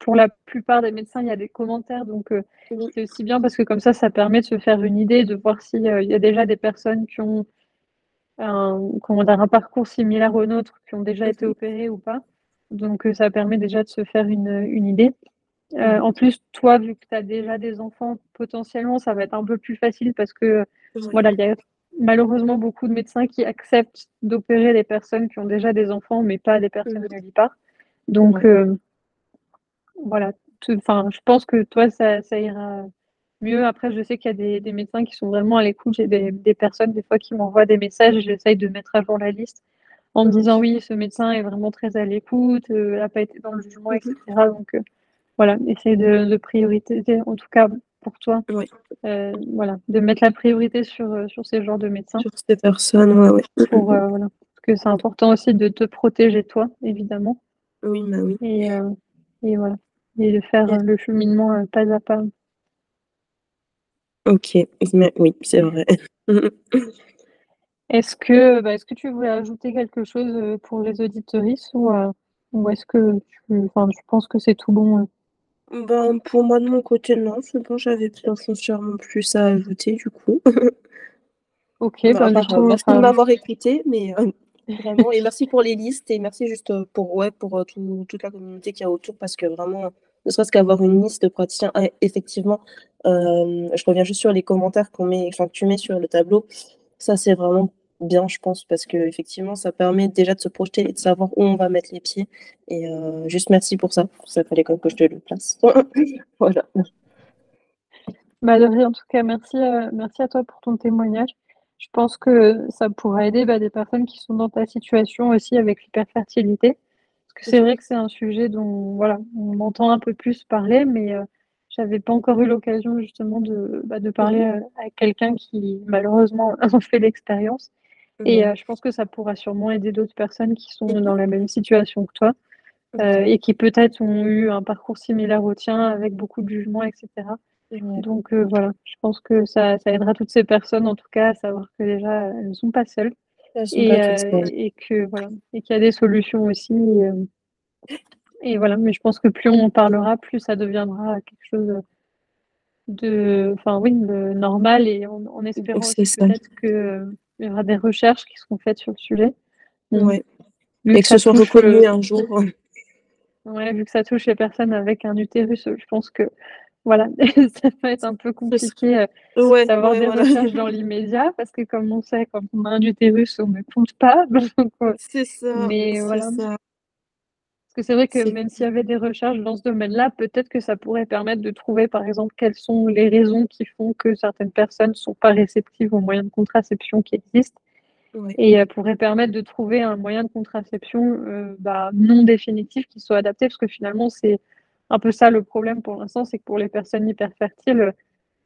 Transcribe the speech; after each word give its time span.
pour 0.00 0.16
la 0.16 0.28
plupart 0.46 0.82
des 0.82 0.92
médecins, 0.92 1.22
il 1.22 1.28
y 1.28 1.30
a 1.30 1.36
des 1.36 1.48
commentaires 1.48 2.06
donc 2.06 2.32
Oui. 2.70 2.88
c'est 2.94 3.02
aussi 3.04 3.24
bien 3.24 3.40
parce 3.40 3.56
que 3.56 3.62
comme 3.64 3.80
ça, 3.80 3.92
ça 3.94 4.10
permet 4.10 4.40
de 4.42 4.46
se 4.46 4.58
faire 4.58 4.82
une 4.84 4.98
idée, 4.98 5.24
de 5.24 5.34
voir 5.36 5.62
si, 5.62 5.76
heu, 5.78 6.02
il 6.02 6.10
y 6.10 6.14
a 6.14 6.18
déjà 6.20 6.46
des 6.46 6.56
personnes 6.56 7.06
qui 7.06 7.20
ont 7.22 7.46
un 8.38 8.80
comment 9.02 9.24
dire? 9.24 9.40
Un 9.40 9.48
parcours 9.48 9.86
similaire 9.88 10.34
au 10.36 10.46
nôtre, 10.46 10.80
qui 10.88 10.94
ont 10.96 11.02
déjà 11.02 11.28
été 11.28 11.46
opérées 11.46 11.88
ou 11.90 11.98
pas, 11.98 12.20
donc 12.72 13.06
ça 13.14 13.30
permet 13.30 13.58
déjà 13.58 13.82
de 13.84 13.88
se 13.88 14.04
faire 14.04 14.26
une 14.28 14.86
idée. 14.88 15.12
Heu, 15.74 15.78
Ouais. 15.82 16.00
en 16.00 16.12
plus, 16.12 16.40
toi, 16.52 16.78
vu 16.78 16.94
que 16.94 17.06
tu 17.08 17.14
as 17.14 17.22
déjà 17.22 17.58
des 17.58 17.80
enfants, 17.80 18.18
potentiellement, 18.34 18.98
ça 18.98 19.14
va 19.14 19.24
être 19.24 19.34
un 19.34 19.44
peu 19.44 19.58
plus 19.58 19.76
facile 19.76 20.14
parce 20.14 20.32
que, 20.32 20.64
voilà, 21.12 21.32
il 21.32 21.38
y 21.38 21.42
a 21.42 21.56
malheureusement 21.98 22.56
beaucoup 22.56 22.86
de 22.88 22.92
médecins 22.92 23.26
qui 23.26 23.44
acceptent 23.44 24.08
d'opérer 24.22 24.72
les 24.72 24.84
personnes 24.84 25.28
qui 25.28 25.38
ont 25.40 25.44
déjà 25.46 25.72
des 25.72 25.90
enfants, 25.90 26.22
mais 26.22 26.38
pas 26.38 26.60
Mmh 26.60 26.70
personnes 26.70 27.02
mh. 27.04 27.08
nullipares, 27.10 27.56
donc 28.08 28.38
Ouais. 28.38 28.46
heu 28.46 28.78
voilà, 30.04 30.32
enfin, 30.70 31.08
je 31.12 31.20
pense 31.24 31.44
que 31.46 31.62
toi, 31.64 31.90
ça 31.90 32.22
ça 32.22 32.38
ira 32.40 32.84
mieux. 33.40 33.64
Après, 33.66 33.92
je 33.92 34.02
sais 34.02 34.18
qu'il 34.18 34.30
y 34.30 34.34
a 34.34 34.36
des 34.36 34.60
des 34.60 34.72
médecins 34.72 35.04
qui 35.04 35.14
sont 35.16 35.28
vraiment 35.28 35.56
à 35.58 35.62
l'écoute. 35.64 35.94
J'ai 35.96 36.06
des 36.08 36.32
des 36.32 36.54
personnes, 36.54 36.92
des 36.92 37.02
fois, 37.02 37.18
qui 37.18 37.34
m'envoient 37.34 37.66
des 37.66 37.78
messages 37.78 38.16
et 38.16 38.20
j'essaye 38.20 38.56
de 38.56 38.68
mettre 38.68 38.90
à 38.94 39.02
jour 39.02 39.18
la 39.18 39.30
liste 39.32 39.64
en 40.14 40.24
me 40.26 40.30
Oui. 40.30 40.32
disant: 40.32 40.60
«Oui, 40.60 40.80
ce 40.80 40.94
médecin 40.94 41.32
est 41.32 41.42
vraiment 41.42 41.70
très 41.72 41.96
à 41.96 42.04
l'écoute, 42.06 42.70
heu, 42.70 42.94
elle 42.96 43.02
a 43.02 43.08
pas 43.10 43.20
été 43.22 43.38
dans 43.40 43.52
le 43.54 43.62
jugement» 43.62 43.92
Mmh 43.92 43.94
et 43.94 44.00
mh. 44.04 44.16
cetera, 44.26 44.48
donc 44.50 44.76
voilà, 45.38 45.56
essaye 45.68 45.96
de 45.96 46.24
de 46.24 46.36
prioritéser, 46.36 47.20
en 47.26 47.34
tout 47.36 47.48
cas 47.50 47.68
pour 48.02 48.18
toi, 48.20 48.42
heu, 49.04 49.32
voilà, 49.54 49.78
de 49.88 50.00
mettre 50.00 50.22
la 50.24 50.30
priorité 50.30 50.84
sur, 50.84 51.12
heu, 51.12 51.28
sur 51.28 51.44
ces 51.46 51.62
genres 51.64 51.78
de 51.78 51.88
médecins 51.88 52.20
Sur 52.20 52.30
ces 52.48 52.56
personnes, 52.56 53.18
ouais, 53.18 53.30
ouais. 53.30 53.42
Pour, 53.70 53.92
heu, 53.92 54.08
voilà, 54.08 54.26
parce 54.40 54.60
que 54.62 54.76
c'est 54.76 54.88
important 54.88 55.30
aussi 55.32 55.54
de 55.54 55.68
te 55.68 55.84
protéger 55.84 56.44
toi, 56.44 56.68
évidemment 56.82 57.42
Oui, 57.82 58.02
bah, 58.08 58.18
oui. 58.22 58.36
et 58.42 58.68
et 59.42 59.56
voilà 59.56 59.76
et 60.18 60.32
de 60.32 60.40
faire, 60.50 60.66
le 60.82 60.96
cheminement, 60.96 61.66
pas 61.72 61.82
à 61.92 62.00
pas. 62.00 62.22
OK, 64.26 64.56
mais 64.92 65.12
oui, 65.18 65.34
c'est 65.42 65.60
vrai. 65.60 65.84
Est-ce 67.88 68.16
que, 68.16 68.60
bah, 68.62 68.74
est-ce 68.74 68.84
que 68.84 68.94
tu 68.94 69.10
voulais 69.10 69.28
ajouter 69.28 69.72
quelque 69.72 70.04
chose, 70.04 70.58
pour 70.64 70.80
les 70.82 71.00
auditrices 71.00 71.70
ou 71.74 71.90
ou 72.52 72.70
est-ce 72.70 72.86
que 72.86 73.18
tu 73.48 73.58
enfin, 73.66 73.88
tu 73.88 74.02
penses 74.08 74.26
que 74.28 74.38
c'est 74.38 74.54
tout 74.56 74.72
bon? 74.72 75.08
Ben, 75.70 76.18
pour 76.18 76.42
moi, 76.42 76.58
de 76.58 76.66
mon 76.68 76.82
côté, 76.82 77.14
non, 77.14 77.40
c'est 77.40 77.60
bon, 77.60 77.78
j'avais 77.78 78.10
pas 78.10 78.34
foncièrement 78.34 78.96
plus 78.96 79.36
à 79.36 79.46
ajouter, 79.46 79.92
du 79.92 80.10
coup. 80.10 80.40
Ok, 81.80 82.04
Bah, 82.12 82.30
du 82.32 82.46
coup, 82.46 82.62
merci 82.66 82.84
de 82.92 82.98
enfin, 82.98 83.00
m'avoir 83.00 83.28
écouté, 83.30 83.82
mais 83.86 84.14
euh, 84.18 84.30
vraiment, 84.78 85.10
et 85.12 85.20
merci 85.20 85.46
pour 85.46 85.62
les 85.62 85.74
listes, 85.74 86.10
et 86.10 86.18
merci 86.18 86.46
juste 86.46 86.70
euh, 86.70 86.84
pour, 86.92 87.14
ouais, 87.16 87.30
pour 87.30 87.58
euh, 87.58 87.64
tout- 87.64 88.04
toute 88.08 88.22
la 88.22 88.30
communauté 88.30 88.72
qu'il 88.72 88.82
y 88.82 88.86
a 88.86 88.90
autour, 88.90 89.16
parce 89.16 89.36
que 89.36 89.46
vraiment, 89.46 89.90
ne 90.24 90.30
serait-ce 90.30 90.52
qu'avoir 90.52 90.82
une 90.82 91.02
liste 91.02 91.22
de 91.22 91.28
praticiens, 91.28 91.72
ah, 91.74 91.84
effectivement, 92.00 92.60
euh, 93.06 93.68
je 93.74 93.84
reviens 93.86 94.04
juste 94.04 94.20
sur 94.20 94.32
les 94.32 94.42
commentaires 94.42 94.90
qu'on 94.92 95.06
met, 95.06 95.26
enfin, 95.28 95.46
que 95.46 95.52
tu 95.52 95.66
mets 95.66 95.78
sur 95.78 95.98
le 95.98 96.08
tableau, 96.08 96.46
ça 96.98 97.16
c'est 97.16 97.34
vraiment 97.34 97.72
bien, 98.00 98.28
je 98.28 98.38
pense, 98.38 98.64
parce 98.64 98.86
que 98.86 98.96
effectivement, 98.96 99.54
ça 99.56 99.72
permet 99.72 100.08
déjà 100.08 100.34
de 100.34 100.40
se 100.40 100.48
projeter 100.48 100.82
et 100.88 100.92
de 100.92 100.98
savoir 100.98 101.30
où 101.36 101.44
on 101.44 101.56
va 101.56 101.68
mettre 101.68 101.90
les 101.92 102.00
pieds, 102.00 102.28
et 102.68 102.88
euh, 102.88 103.28
juste 103.28 103.50
merci 103.50 103.76
pour 103.76 103.92
ça, 103.92 104.06
ça 104.26 104.44
fallait 104.44 104.64
quand 104.64 104.74
même 104.74 104.80
que 104.80 104.88
je 104.90 104.96
te 104.96 105.04
le 105.04 105.18
place. 105.20 105.58
Voilà. 106.38 106.64
bah, 108.42 108.58
en 108.60 108.92
tout 108.92 109.04
cas, 109.08 109.22
merci, 109.22 109.56
euh, 109.56 109.90
merci 109.92 110.22
à 110.22 110.28
toi 110.28 110.44
pour 110.44 110.60
ton 110.60 110.76
témoignage. 110.76 111.30
Je 111.78 111.88
pense 111.92 112.16
que 112.16 112.66
ça 112.70 112.88
pourra 112.90 113.26
aider 113.26 113.44
bah, 113.44 113.58
des 113.58 113.70
personnes 113.70 114.06
qui 114.06 114.18
sont 114.20 114.34
dans 114.34 114.48
ta 114.48 114.66
situation 114.66 115.28
aussi 115.30 115.56
avec 115.58 115.82
l'hyperfertilité. 115.84 116.78
Parce 117.34 117.44
que 117.46 117.50
c'est 117.50 117.60
vrai 117.60 117.76
que 117.76 117.84
c'est 117.84 117.94
un 117.94 118.08
sujet 118.08 118.48
dont 118.48 118.94
voilà, 118.96 119.18
on 119.36 119.60
entend 119.60 119.90
un 119.90 119.98
peu 119.98 120.14
plus 120.14 120.44
parler, 120.44 120.84
mais 120.86 121.14
euh, 121.14 121.24
j'avais 121.70 122.00
pas 122.00 122.12
encore 122.14 122.40
eu 122.40 122.46
l'occasion 122.46 122.98
justement 122.98 123.40
de, 123.40 123.82
bah, 123.84 124.00
de 124.00 124.10
parler 124.10 124.44
Mhm. 124.44 124.62
euh, 124.62 124.86
à 124.86 124.90
quelqu'un 124.90 125.34
qui 125.34 125.82
malheureusement 125.86 126.56
en 126.74 126.80
fait 126.80 126.98
l'expérience. 126.98 127.72
Et 128.24 128.38
Ouais. 128.38 128.46
euh, 128.48 128.54
je 128.54 128.64
pense 128.64 128.80
que 128.80 128.90
ça 128.90 129.04
pourra 129.06 129.36
sûrement 129.36 129.70
aider 129.70 129.92
d'autres 129.92 130.14
personnes 130.14 130.54
qui 130.54 130.72
sont 130.72 130.86
Mhm. 130.86 131.00
dans 131.02 131.14
la 131.14 131.26
même 131.26 131.48
situation 131.48 132.06
que 132.06 132.12
toi 132.14 132.32
euh, 133.00 133.22
et 133.24 133.38
qui 133.38 133.52
peut-être 133.52 134.00
ont 134.00 134.24
eu 134.24 134.48
un 134.50 134.62
parcours 134.62 134.96
similaire 134.98 135.44
au 135.44 135.54
tien 135.54 135.78
avec 135.88 136.14
beaucoup 136.14 136.40
de 136.42 136.48
jugements, 136.48 136.82
etc. 136.82 137.08
Donc 138.02 138.32
euh, 138.32 138.44
voilà, 138.48 138.72
je 138.84 138.94
pense 139.02 139.20
que 139.20 139.44
ça, 139.44 139.78
ça 139.78 139.90
aidera 139.92 140.14
toutes 140.14 140.30
ces 140.30 140.44
personnes 140.44 140.86
en 140.86 140.94
tout 140.94 141.08
cas 141.12 141.30
à 141.30 141.34
savoir 141.34 141.66
que 141.78 141.84
déjà 141.84 142.28
elles 142.28 142.48
ne 142.48 142.54
sont 142.54 142.70
pas 142.70 142.84
seules 142.86 143.12
et, 143.72 143.88
pas 143.88 144.16
et 144.52 144.70
que 144.72 145.04
voilà 145.06 145.28
et 145.52 145.60
qu'il 145.62 145.74
y 145.74 145.76
a 145.76 145.80
des 145.80 145.92
solutions 145.92 146.44
aussi. 146.44 146.74
et 148.40 148.56
voilà, 148.58 148.76
mais 148.76 148.92
je 148.92 149.00
pense 149.00 149.18
que 149.18 149.28
plus 149.28 149.50
on 149.50 149.64
en 149.64 149.70
parlera, 149.70 150.16
plus 150.16 150.40
ça 150.40 150.56
deviendra 150.56 151.20
quelque 151.22 151.44
chose 151.50 151.82
de, 152.88 153.52
enfin 153.54 153.78
oui, 153.78 153.92
de 153.92 154.32
normal 154.32 154.86
et 154.86 155.06
en, 155.06 155.22
en 155.26 155.44
espérant 155.44 155.80
peut-être 155.80 156.48
que 156.56 157.10
il 157.38 157.46
y 157.46 157.50
aura 157.50 157.62
des 157.62 157.76
recherches 157.76 158.24
qui 158.24 158.36
seront 158.36 158.58
faites 158.58 158.78
sur 158.78 158.92
le 158.92 158.98
sujet. 158.98 159.34
Vu 159.92 160.96
Et 160.96 161.02
que 161.02 161.08
ce 161.08 161.18
soit 161.18 161.32
reconnu 161.32 161.80
le, 161.82 161.88
un 161.88 162.00
jour. 162.00 162.22
ouais, 163.44 163.72
vu 163.72 163.84
que 163.84 163.90
ça 163.90 164.04
touche 164.04 164.26
les 164.26 164.34
personnes 164.34 164.72
avec 164.72 165.04
un 165.04 165.16
utérus, 165.16 165.64
je 165.76 165.84
pense 165.88 166.10
que 166.10 166.30
voilà, 166.84 167.08
ça 167.62 167.68
va 167.82 167.90
être 167.92 168.04
un 168.04 168.14
peu 168.14 168.32
compliqué 168.32 168.96
euh, 168.96 169.06
Ouais, 169.48 169.66
d'avoir 169.66 169.92
ouais, 169.92 170.00
des 170.00 170.06
voilà. 170.06 170.22
recherches 170.22 170.52
dans 170.52 170.68
l'immédiat 170.68 171.32
parce 171.36 171.50
que 171.50 171.62
comme 171.62 171.90
on 171.90 172.00
sait, 172.00 172.26
quand 172.32 172.42
on 172.52 172.64
a 172.64 172.70
un 172.70 172.80
utérus, 172.80 173.38
on 173.40 173.48
ne 173.48 173.62
compte 173.74 173.92
pas. 173.94 174.24
Euh, 174.82 174.94
C'est 174.98 175.24
ça, 175.24 175.66
mais 175.68 176.00
voilà, 176.00 176.30
ça. 176.30 176.56
Parce 177.76 177.88
que 177.88 177.92
c'est 177.92 177.94
vrai 177.94 178.08
que 178.08 178.32
même 178.32 178.48
s'il 178.48 178.62
y 178.62 178.66
avait 178.66 178.84
des 178.84 178.96
recherches 178.96 179.38
dans 179.40 179.54
ce 179.54 179.62
domaine-là, 179.62 180.08
peut-être 180.16 180.48
que 180.48 180.60
ça 180.60 180.76
pourrait 180.76 181.04
permettre 181.04 181.42
de 181.42 181.50
trouver, 181.50 181.88
par 181.88 182.06
exemple, 182.06 182.34
quelles 182.34 182.54
sont 182.54 182.86
les 182.86 183.10
raisons 183.10 183.46
qui 183.46 183.66
font 183.66 183.92
que 183.92 184.14
certaines 184.14 184.50
personnes 184.50 184.90
ne 184.90 184.94
sont 184.94 185.12
pas 185.12 185.32
réceptives 185.32 185.92
aux 185.92 186.00
moyens 186.00 186.24
de 186.24 186.30
contraception 186.30 187.02
qui 187.02 187.16
existent. 187.16 187.60
Et 188.38 188.58
euh, 188.58 188.64
pourrait 188.64 188.96
permettre 188.96 189.34
de 189.34 189.42
trouver 189.42 189.82
un 189.82 189.96
moyen 189.96 190.24
de 190.24 190.30
contraception 190.30 191.20
euh, 191.26 191.54
bah, 191.58 191.90
non 191.92 192.22
définitif 192.22 192.86
qui 192.86 192.98
soit 192.98 193.18
adapté, 193.18 193.46
parce 193.46 193.58
que 193.58 193.66
finalement, 193.66 194.08
c'est 194.08 194.40
un 194.88 194.98
peu 194.98 195.12
ça 195.12 195.28
le 195.28 195.42
problème 195.42 195.82
pour 195.82 195.96
l'instant, 195.96 196.24
c'est 196.24 196.38
que 196.38 196.44
pour 196.44 196.56
les 196.56 196.68
personnes 196.68 197.06
hyperfertiles, 197.06 197.92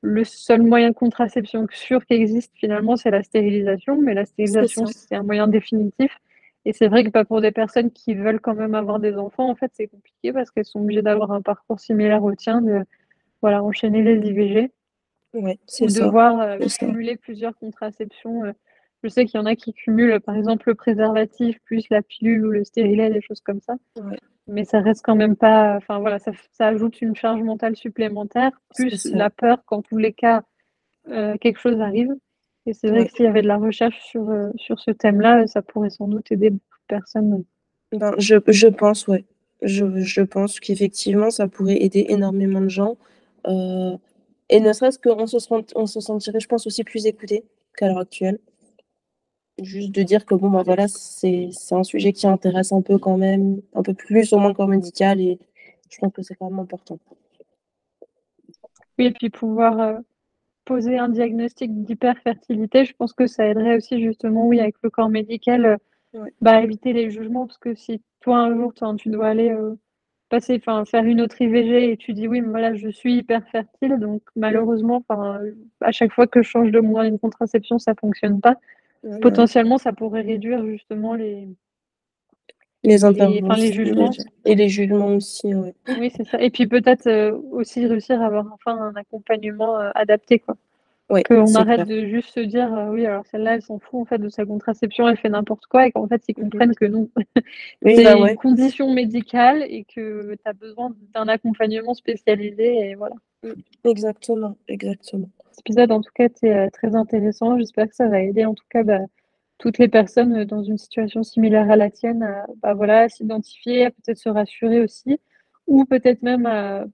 le 0.01 0.25
seul 0.25 0.63
moyen 0.63 0.89
de 0.89 0.95
contraception 0.95 1.69
sûr 1.71 2.05
qui 2.05 2.15
existe 2.15 2.51
finalement, 2.57 2.97
c'est 2.97 3.13
la 3.13 3.23
stérilisation, 3.23 3.97
mais 4.03 4.15
la 4.15 4.25
stérilisation, 4.25 4.87
c'est 4.87 5.15
un 5.15 5.23
moyen 5.23 5.47
définitif. 5.47 6.19
Et 6.65 6.73
c'est 6.73 6.89
vrai 6.89 7.05
que 7.05 7.23
pour 7.25 7.41
des 7.41 7.53
personnes 7.53 7.91
qui 7.91 8.15
veulent 8.15 8.41
quand 8.41 8.55
même 8.55 8.75
avoir 8.75 9.01
des 9.01 9.17
enfants, 9.17 9.49
en 9.49 9.55
fait, 9.55 9.71
c'est 9.75 9.87
compliqué 9.89 10.33
parce 10.33 10.51
qu'elles 10.51 10.67
sont 10.67 10.81
obligées 10.81 11.03
d'avoir 11.03 11.33
un 11.33 11.41
parcours 11.43 11.81
similaire 11.81 12.23
au 12.23 12.35
tien, 12.35 12.61
de 12.61 12.85
voilà, 13.41 13.63
enchaîner 13.63 14.03
les 14.03 14.29
IVG 14.29 14.71
Ouais, 15.33 15.59
c'est 15.67 15.89
ça. 15.89 16.05
devoir 16.05 16.41
euh, 16.41 16.59
cumuler 16.79 17.17
plusieurs 17.17 17.57
contraceptions. 17.57 18.45
euh. 18.45 18.53
Je 19.03 19.09
sais 19.09 19.25
qu'il 19.25 19.41
y 19.41 19.43
en 19.43 19.47
a 19.47 19.55
qui 19.55 19.73
cumulent, 19.73 20.21
par 20.21 20.37
exemple, 20.37 20.69
le 20.69 20.75
préservatif 20.75 21.59
plus 21.65 21.89
la 21.89 22.03
pilule 22.03 22.45
ou 22.45 22.51
le 22.51 22.65
stérilet, 22.65 23.09
des 23.11 23.23
choses 23.23 23.41
comme 23.41 23.61
ça. 23.61 23.77
Ouais, 23.97 24.19
Mais 24.47 24.65
ça 24.65 24.81
reste 24.81 25.03
quand 25.03 25.15
même 25.15 25.37
pas. 25.37 25.77
Enfin 25.77 26.01
voilà, 26.01 26.19
ça, 26.19 26.33
ça 26.53 26.67
ajoute 26.67 27.01
une 27.01 27.17
charge 27.17 27.41
mentale 27.43 27.77
supplémentaire, 27.77 28.51
plus 28.75 29.07
la 29.07 29.31
peur 29.31 29.65
qu'en 29.65 29.81
tous 29.81 29.97
les 29.97 30.13
cas, 30.13 30.43
euh, 31.09 31.39
quelque 31.39 31.59
chose 31.59 31.81
arrive. 31.81 32.15
Et 32.67 32.73
c'est 32.75 32.89
vrai 32.89 33.01
Ouais. 33.01 33.07
que 33.07 33.13
s'il 33.13 33.25
y 33.25 33.29
avait 33.29 33.43
de 33.43 33.49
la 33.49 33.59
recherche 33.59 34.01
sur, 34.05 34.29
euh, 34.31 34.51
sur 34.57 34.79
ce 34.81 34.91
thème-là, 34.91 35.47
ça 35.47 35.63
pourrait 35.63 35.91
sans 35.91 36.09
doute 36.09 36.31
aider 36.33 36.51
beaucoup 36.51 36.79
de 36.81 36.87
personnes. 36.89 37.45
Ben, 37.93 38.15
je, 38.19 38.37
je 38.49 38.67
pense, 38.69 39.07
ouais. 39.09 39.25
Je, 39.63 40.01
je 40.01 40.23
pense 40.23 40.61
qu'effectivement, 40.61 41.31
ça 41.31 41.49
pourrait 41.49 41.83
aider 41.83 42.07
énormément 42.09 42.61
de 42.61 42.69
gens. 42.69 42.97
Euh, 43.47 43.97
et 44.49 44.61
ne 44.61 44.73
serait-ce 44.73 44.99
qu'on 44.99 45.27
se, 45.27 45.39
sent- 45.39 45.73
on 45.77 45.87
se 45.87 46.01
sentirait, 46.01 46.41
je 46.41 46.49
pense, 46.49 46.67
aussi 46.67 46.85
plus 46.85 47.07
écouté 47.07 47.45
qu'à 47.77 47.89
l'heure 47.89 47.99
actuelle. 47.99 48.39
Juste 49.63 49.93
de 49.93 50.03
dire 50.03 50.27
que 50.27 50.35
bon, 50.35 50.51
ben 50.51 50.63
voilà, 50.65 50.89
c'est 50.89 51.51
un 51.71 51.85
sujet 51.85 52.13
qui 52.13 52.27
intéresse 52.27 52.73
un 52.73 52.83
peu 52.83 52.99
quand 52.99 53.17
même, 53.17 53.61
un 53.75 53.83
peu 53.83 53.95
plus 53.95 54.33
au 54.33 54.39
moins 54.39 54.55
corps 54.55 54.67
médical, 54.69 55.21
et 55.21 55.39
je 55.91 55.99
pense 55.99 56.13
que 56.13 56.23
c'est 56.23 56.35
quand 56.35 56.51
même 56.51 56.59
important. 56.61 56.99
Oui, 58.99 59.07
et 59.07 59.11
puis 59.13 59.31
pouvoir 59.31 59.79
euh, 59.81 59.99
poser 60.65 60.99
un 60.99 61.09
diagnostic 61.09 61.85
d'hyperfertilité, 61.85 62.85
je 62.85 62.95
pense 62.95 63.13
que 63.13 63.27
ça 63.27 63.47
aiderait 63.47 63.77
aussi 63.77 64.01
justement, 64.01 64.47
oui, 64.47 64.61
avec 64.61 64.77
le 64.83 64.91
corps 64.91 65.09
médical, 65.09 65.67
euh, 65.67 65.77
Ouais. 66.13 66.33
bah, 66.41 66.61
éviter 66.61 66.93
les 66.93 67.09
jugements, 67.11 67.47
parce 67.47 67.59
que 67.59 67.75
si 67.75 68.03
toi 68.21 68.39
un 68.39 68.55
jour 68.57 68.75
toi, 68.75 68.93
tu 68.97 69.11
dois 69.11 69.29
aller 69.29 69.51
euh, 69.51 69.77
passer, 70.29 70.57
enfin 70.57 70.85
faire 70.85 71.05
une 71.05 71.21
autre 71.21 71.41
IVG 71.41 71.93
et 71.93 71.97
tu 71.97 72.15
dis 72.15 72.27
oui, 72.27 72.41
mais 72.41 72.49
voilà, 72.49 72.75
je 72.75 72.89
suis 72.89 73.15
hyper 73.19 73.47
fertile, 73.49 73.97
donc 73.99 74.23
malheureusement, 74.35 75.05
enfin, 75.09 75.41
à 75.81 75.93
chaque 75.93 76.13
fois 76.13 76.27
que 76.27 76.43
je 76.43 76.49
change 76.49 76.73
de 76.73 76.81
moyen 76.81 77.13
de 77.13 77.17
contraception, 77.17 77.79
ça 77.79 77.95
fonctionne 77.95 78.41
pas. 78.41 78.57
Potentiellement, 79.23 79.79
ça 79.79 79.93
pourrait 79.93 80.23
réduire 80.23 80.67
justement 80.67 81.15
les, 81.15 81.49
Les 82.83 82.97
les, 82.97 83.05
enfin, 83.05 83.13
les 83.13 83.21
interventions 83.23 83.73
jugements. 83.73 84.11
et 84.47 84.55
les 84.55 84.69
jugements 84.69 85.07
aussi, 85.15 85.55
ouais. 85.55 85.75
Oui, 85.99 86.11
c'est 86.17 86.25
ça. 86.27 86.41
Et 86.41 86.51
puis 86.51 86.67
peut-être 86.67 87.07
euh, 87.07 87.39
aussi 87.53 87.87
réussir 87.87 88.23
à 88.23 88.27
avoir 88.27 88.47
enfin 88.55 88.77
un 88.81 88.95
accompagnement 88.97 89.79
euh, 89.79 89.91
adapté, 89.95 90.39
quoi. 90.39 90.57
Ouais, 91.11 91.25
Qu'on 91.25 91.55
arrête 91.57 91.85
clair. 91.85 91.87
de 91.87 92.07
juste 92.07 92.31
se 92.33 92.39
dire 92.41 92.73
euh, 92.73 92.89
oui, 92.91 93.05
alors 93.05 93.27
celle-là, 93.27 93.55
elle 93.57 93.63
s'en 93.63 93.81
fout 93.81 94.01
en 94.01 94.05
fait 94.05 94.19
de 94.19 94.29
sa 94.29 94.45
contraception, 94.47 95.09
elle 95.09 95.17
fait 95.17 95.29
n'importe 95.29 95.67
quoi, 95.67 95.87
et 95.89 95.91
qu'en 95.91 96.07
fait, 96.07 96.23
ils 96.29 96.35
Mhm. 96.39 96.45
comprennent 96.51 96.75
que 96.75 96.85
non. 96.85 97.09
Oui, 97.83 97.97
c'est 97.97 98.05
bah 98.05 98.15
une 98.31 98.37
condition 98.37 98.93
médicale 98.95 99.63
et 99.69 99.85
que 99.85 100.35
tu 100.35 100.41
as 100.45 100.53
besoin 100.53 100.95
d'un 101.13 101.27
accompagnement 101.27 101.95
spécialisé. 101.95 102.91
Et 102.91 102.95
voilà. 102.95 103.17
exactement, 103.85 104.57
exactement. 104.69 105.29
Cet 105.51 105.61
épisode, 105.61 105.91
en 105.93 106.01
tout 106.01 106.13
cas, 106.15 106.27
était 106.27 106.71
très 106.71 106.95
intéressant. 106.95 107.59
J'espère 107.59 107.89
que 107.89 107.95
ça 107.97 108.09
va 108.09 108.23
aider, 108.23 108.45
en 108.45 108.55
tout 108.55 108.65
cas, 108.71 108.85
bah, 108.85 109.01
toutes 109.61 109.79
les 109.79 109.89
personnes 109.89 110.37
euh, 110.39 110.47
dans 110.47 110.65
une 110.65 110.79
situation 110.79 111.23
similaire 111.25 111.71
à 111.71 111.77
la 111.77 111.91
tienne 111.93 112.25
à 112.25 112.47
bah, 112.63 112.75
voilà, 112.75 113.03
à 113.03 113.11
s'identifier, 113.11 113.87
à 113.87 113.93
peut-être 113.93 114.19
se 114.19 114.31
rassurer 114.31 114.83
aussi, 114.83 115.21
ou 115.69 115.87
peut-être 115.87 116.23
même 116.25 116.47
à 116.47 116.87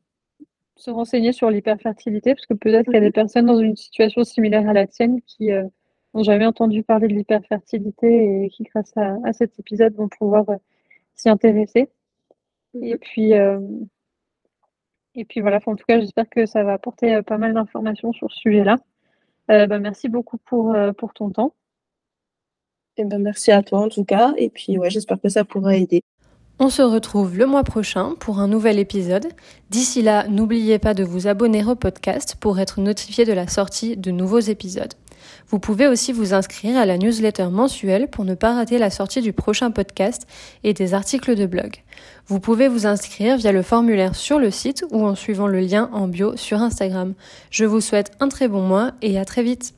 se 0.76 0.90
renseigner 0.90 1.32
sur 1.32 1.50
l'hyperfertilité, 1.50 2.34
parce 2.34 2.46
que 2.46 2.54
peut-être 2.54 2.86
qu'il 2.86 2.94
y 2.94 2.98
a 2.98 3.00
des 3.00 3.12
personnes 3.12 3.46
dans 3.46 3.58
une 3.60 3.76
situation 3.76 4.24
similaire 4.24 4.68
à 4.68 4.72
la 4.74 4.86
tienne 4.86 5.22
qui 5.22 5.52
euh, 5.52 5.64
n'ont 6.14 6.22
jamais 6.24 6.46
entendu 6.46 6.82
parler 6.84 7.08
de 7.08 7.14
l'hyperfertilité 7.14 8.44
et 8.44 8.50
qui, 8.50 8.64
grâce 8.64 8.96
à, 8.96 9.16
à 9.24 9.32
cet 9.34 9.58
épisode, 9.60 9.94
vont 9.96 10.08
pouvoir 10.08 10.48
euh, 10.50 10.56
s'y 11.16 11.28
intéresser. 11.30 11.90
Et 12.82 12.94
Mhm. 12.94 12.98
puis, 13.00 13.34
euh, 13.34 13.60
et 15.16 15.24
puis 15.24 15.40
voilà, 15.40 15.60
en 15.66 15.76
tout 15.76 15.84
cas, 15.88 15.98
j'espère 15.98 16.28
que 16.28 16.46
ça 16.46 16.62
va 16.62 16.74
apporter 16.74 17.22
pas 17.22 17.38
mal 17.38 17.54
d'informations 17.54 18.12
sur 18.12 18.30
ce 18.30 18.38
sujet-là. 18.38 18.76
Bah, 19.48 19.78
merci 19.78 20.08
beaucoup 20.08 20.38
pour, 20.38 20.76
pour 20.98 21.14
ton 21.14 21.30
temps. 21.30 21.54
Eh 22.98 23.04
ben, 23.04 23.18
merci 23.18 23.52
à 23.52 23.62
toi 23.62 23.80
en 23.80 23.88
tout 23.88 24.04
cas, 24.04 24.32
et 24.38 24.48
puis 24.48 24.78
ouais, 24.78 24.90
j'espère 24.90 25.20
que 25.20 25.28
ça 25.28 25.44
pourra 25.44 25.76
aider. 25.76 26.02
On 26.58 26.70
se 26.70 26.80
retrouve 26.80 27.36
le 27.36 27.44
mois 27.44 27.64
prochain 27.64 28.14
pour 28.18 28.38
un 28.38 28.48
nouvel 28.48 28.78
épisode. 28.78 29.26
D'ici 29.68 30.00
là, 30.00 30.26
n'oubliez 30.28 30.78
pas 30.78 30.94
de 30.94 31.04
vous 31.04 31.26
abonner 31.26 31.62
au 31.62 31.74
podcast 31.74 32.36
pour 32.40 32.58
être 32.58 32.80
notifié 32.80 33.26
de 33.26 33.34
la 33.34 33.46
sortie 33.46 33.98
de 33.98 34.10
nouveaux 34.10 34.40
épisodes. 34.40 34.94
Vous 35.48 35.58
pouvez 35.58 35.86
aussi 35.86 36.12
vous 36.12 36.32
inscrire 36.32 36.78
à 36.78 36.86
la 36.86 36.96
newsletter 36.96 37.48
mensuelle 37.48 38.08
pour 38.08 38.24
ne 38.24 38.34
pas 38.34 38.54
rater 38.54 38.78
la 38.78 38.88
sortie 38.88 39.20
du 39.20 39.34
prochain 39.34 39.70
podcast 39.70 40.26
et 40.64 40.72
des 40.72 40.94
articles 40.94 41.34
de 41.34 41.44
blog. 41.44 41.82
Vous 42.26 42.40
pouvez 42.40 42.68
vous 42.68 42.86
inscrire 42.86 43.36
via 43.36 43.52
le 43.52 43.62
formulaire 43.62 44.14
sur 44.14 44.38
le 44.38 44.50
site 44.50 44.86
ou 44.90 45.04
en 45.04 45.14
suivant 45.14 45.48
le 45.48 45.60
lien 45.60 45.90
en 45.92 46.08
bio 46.08 46.36
sur 46.36 46.62
Instagram. 46.62 47.12
Je 47.50 47.66
vous 47.66 47.82
souhaite 47.82 48.12
un 48.20 48.28
très 48.28 48.48
bon 48.48 48.62
mois 48.62 48.92
et 49.02 49.18
à 49.18 49.26
très 49.26 49.42
vite. 49.42 49.74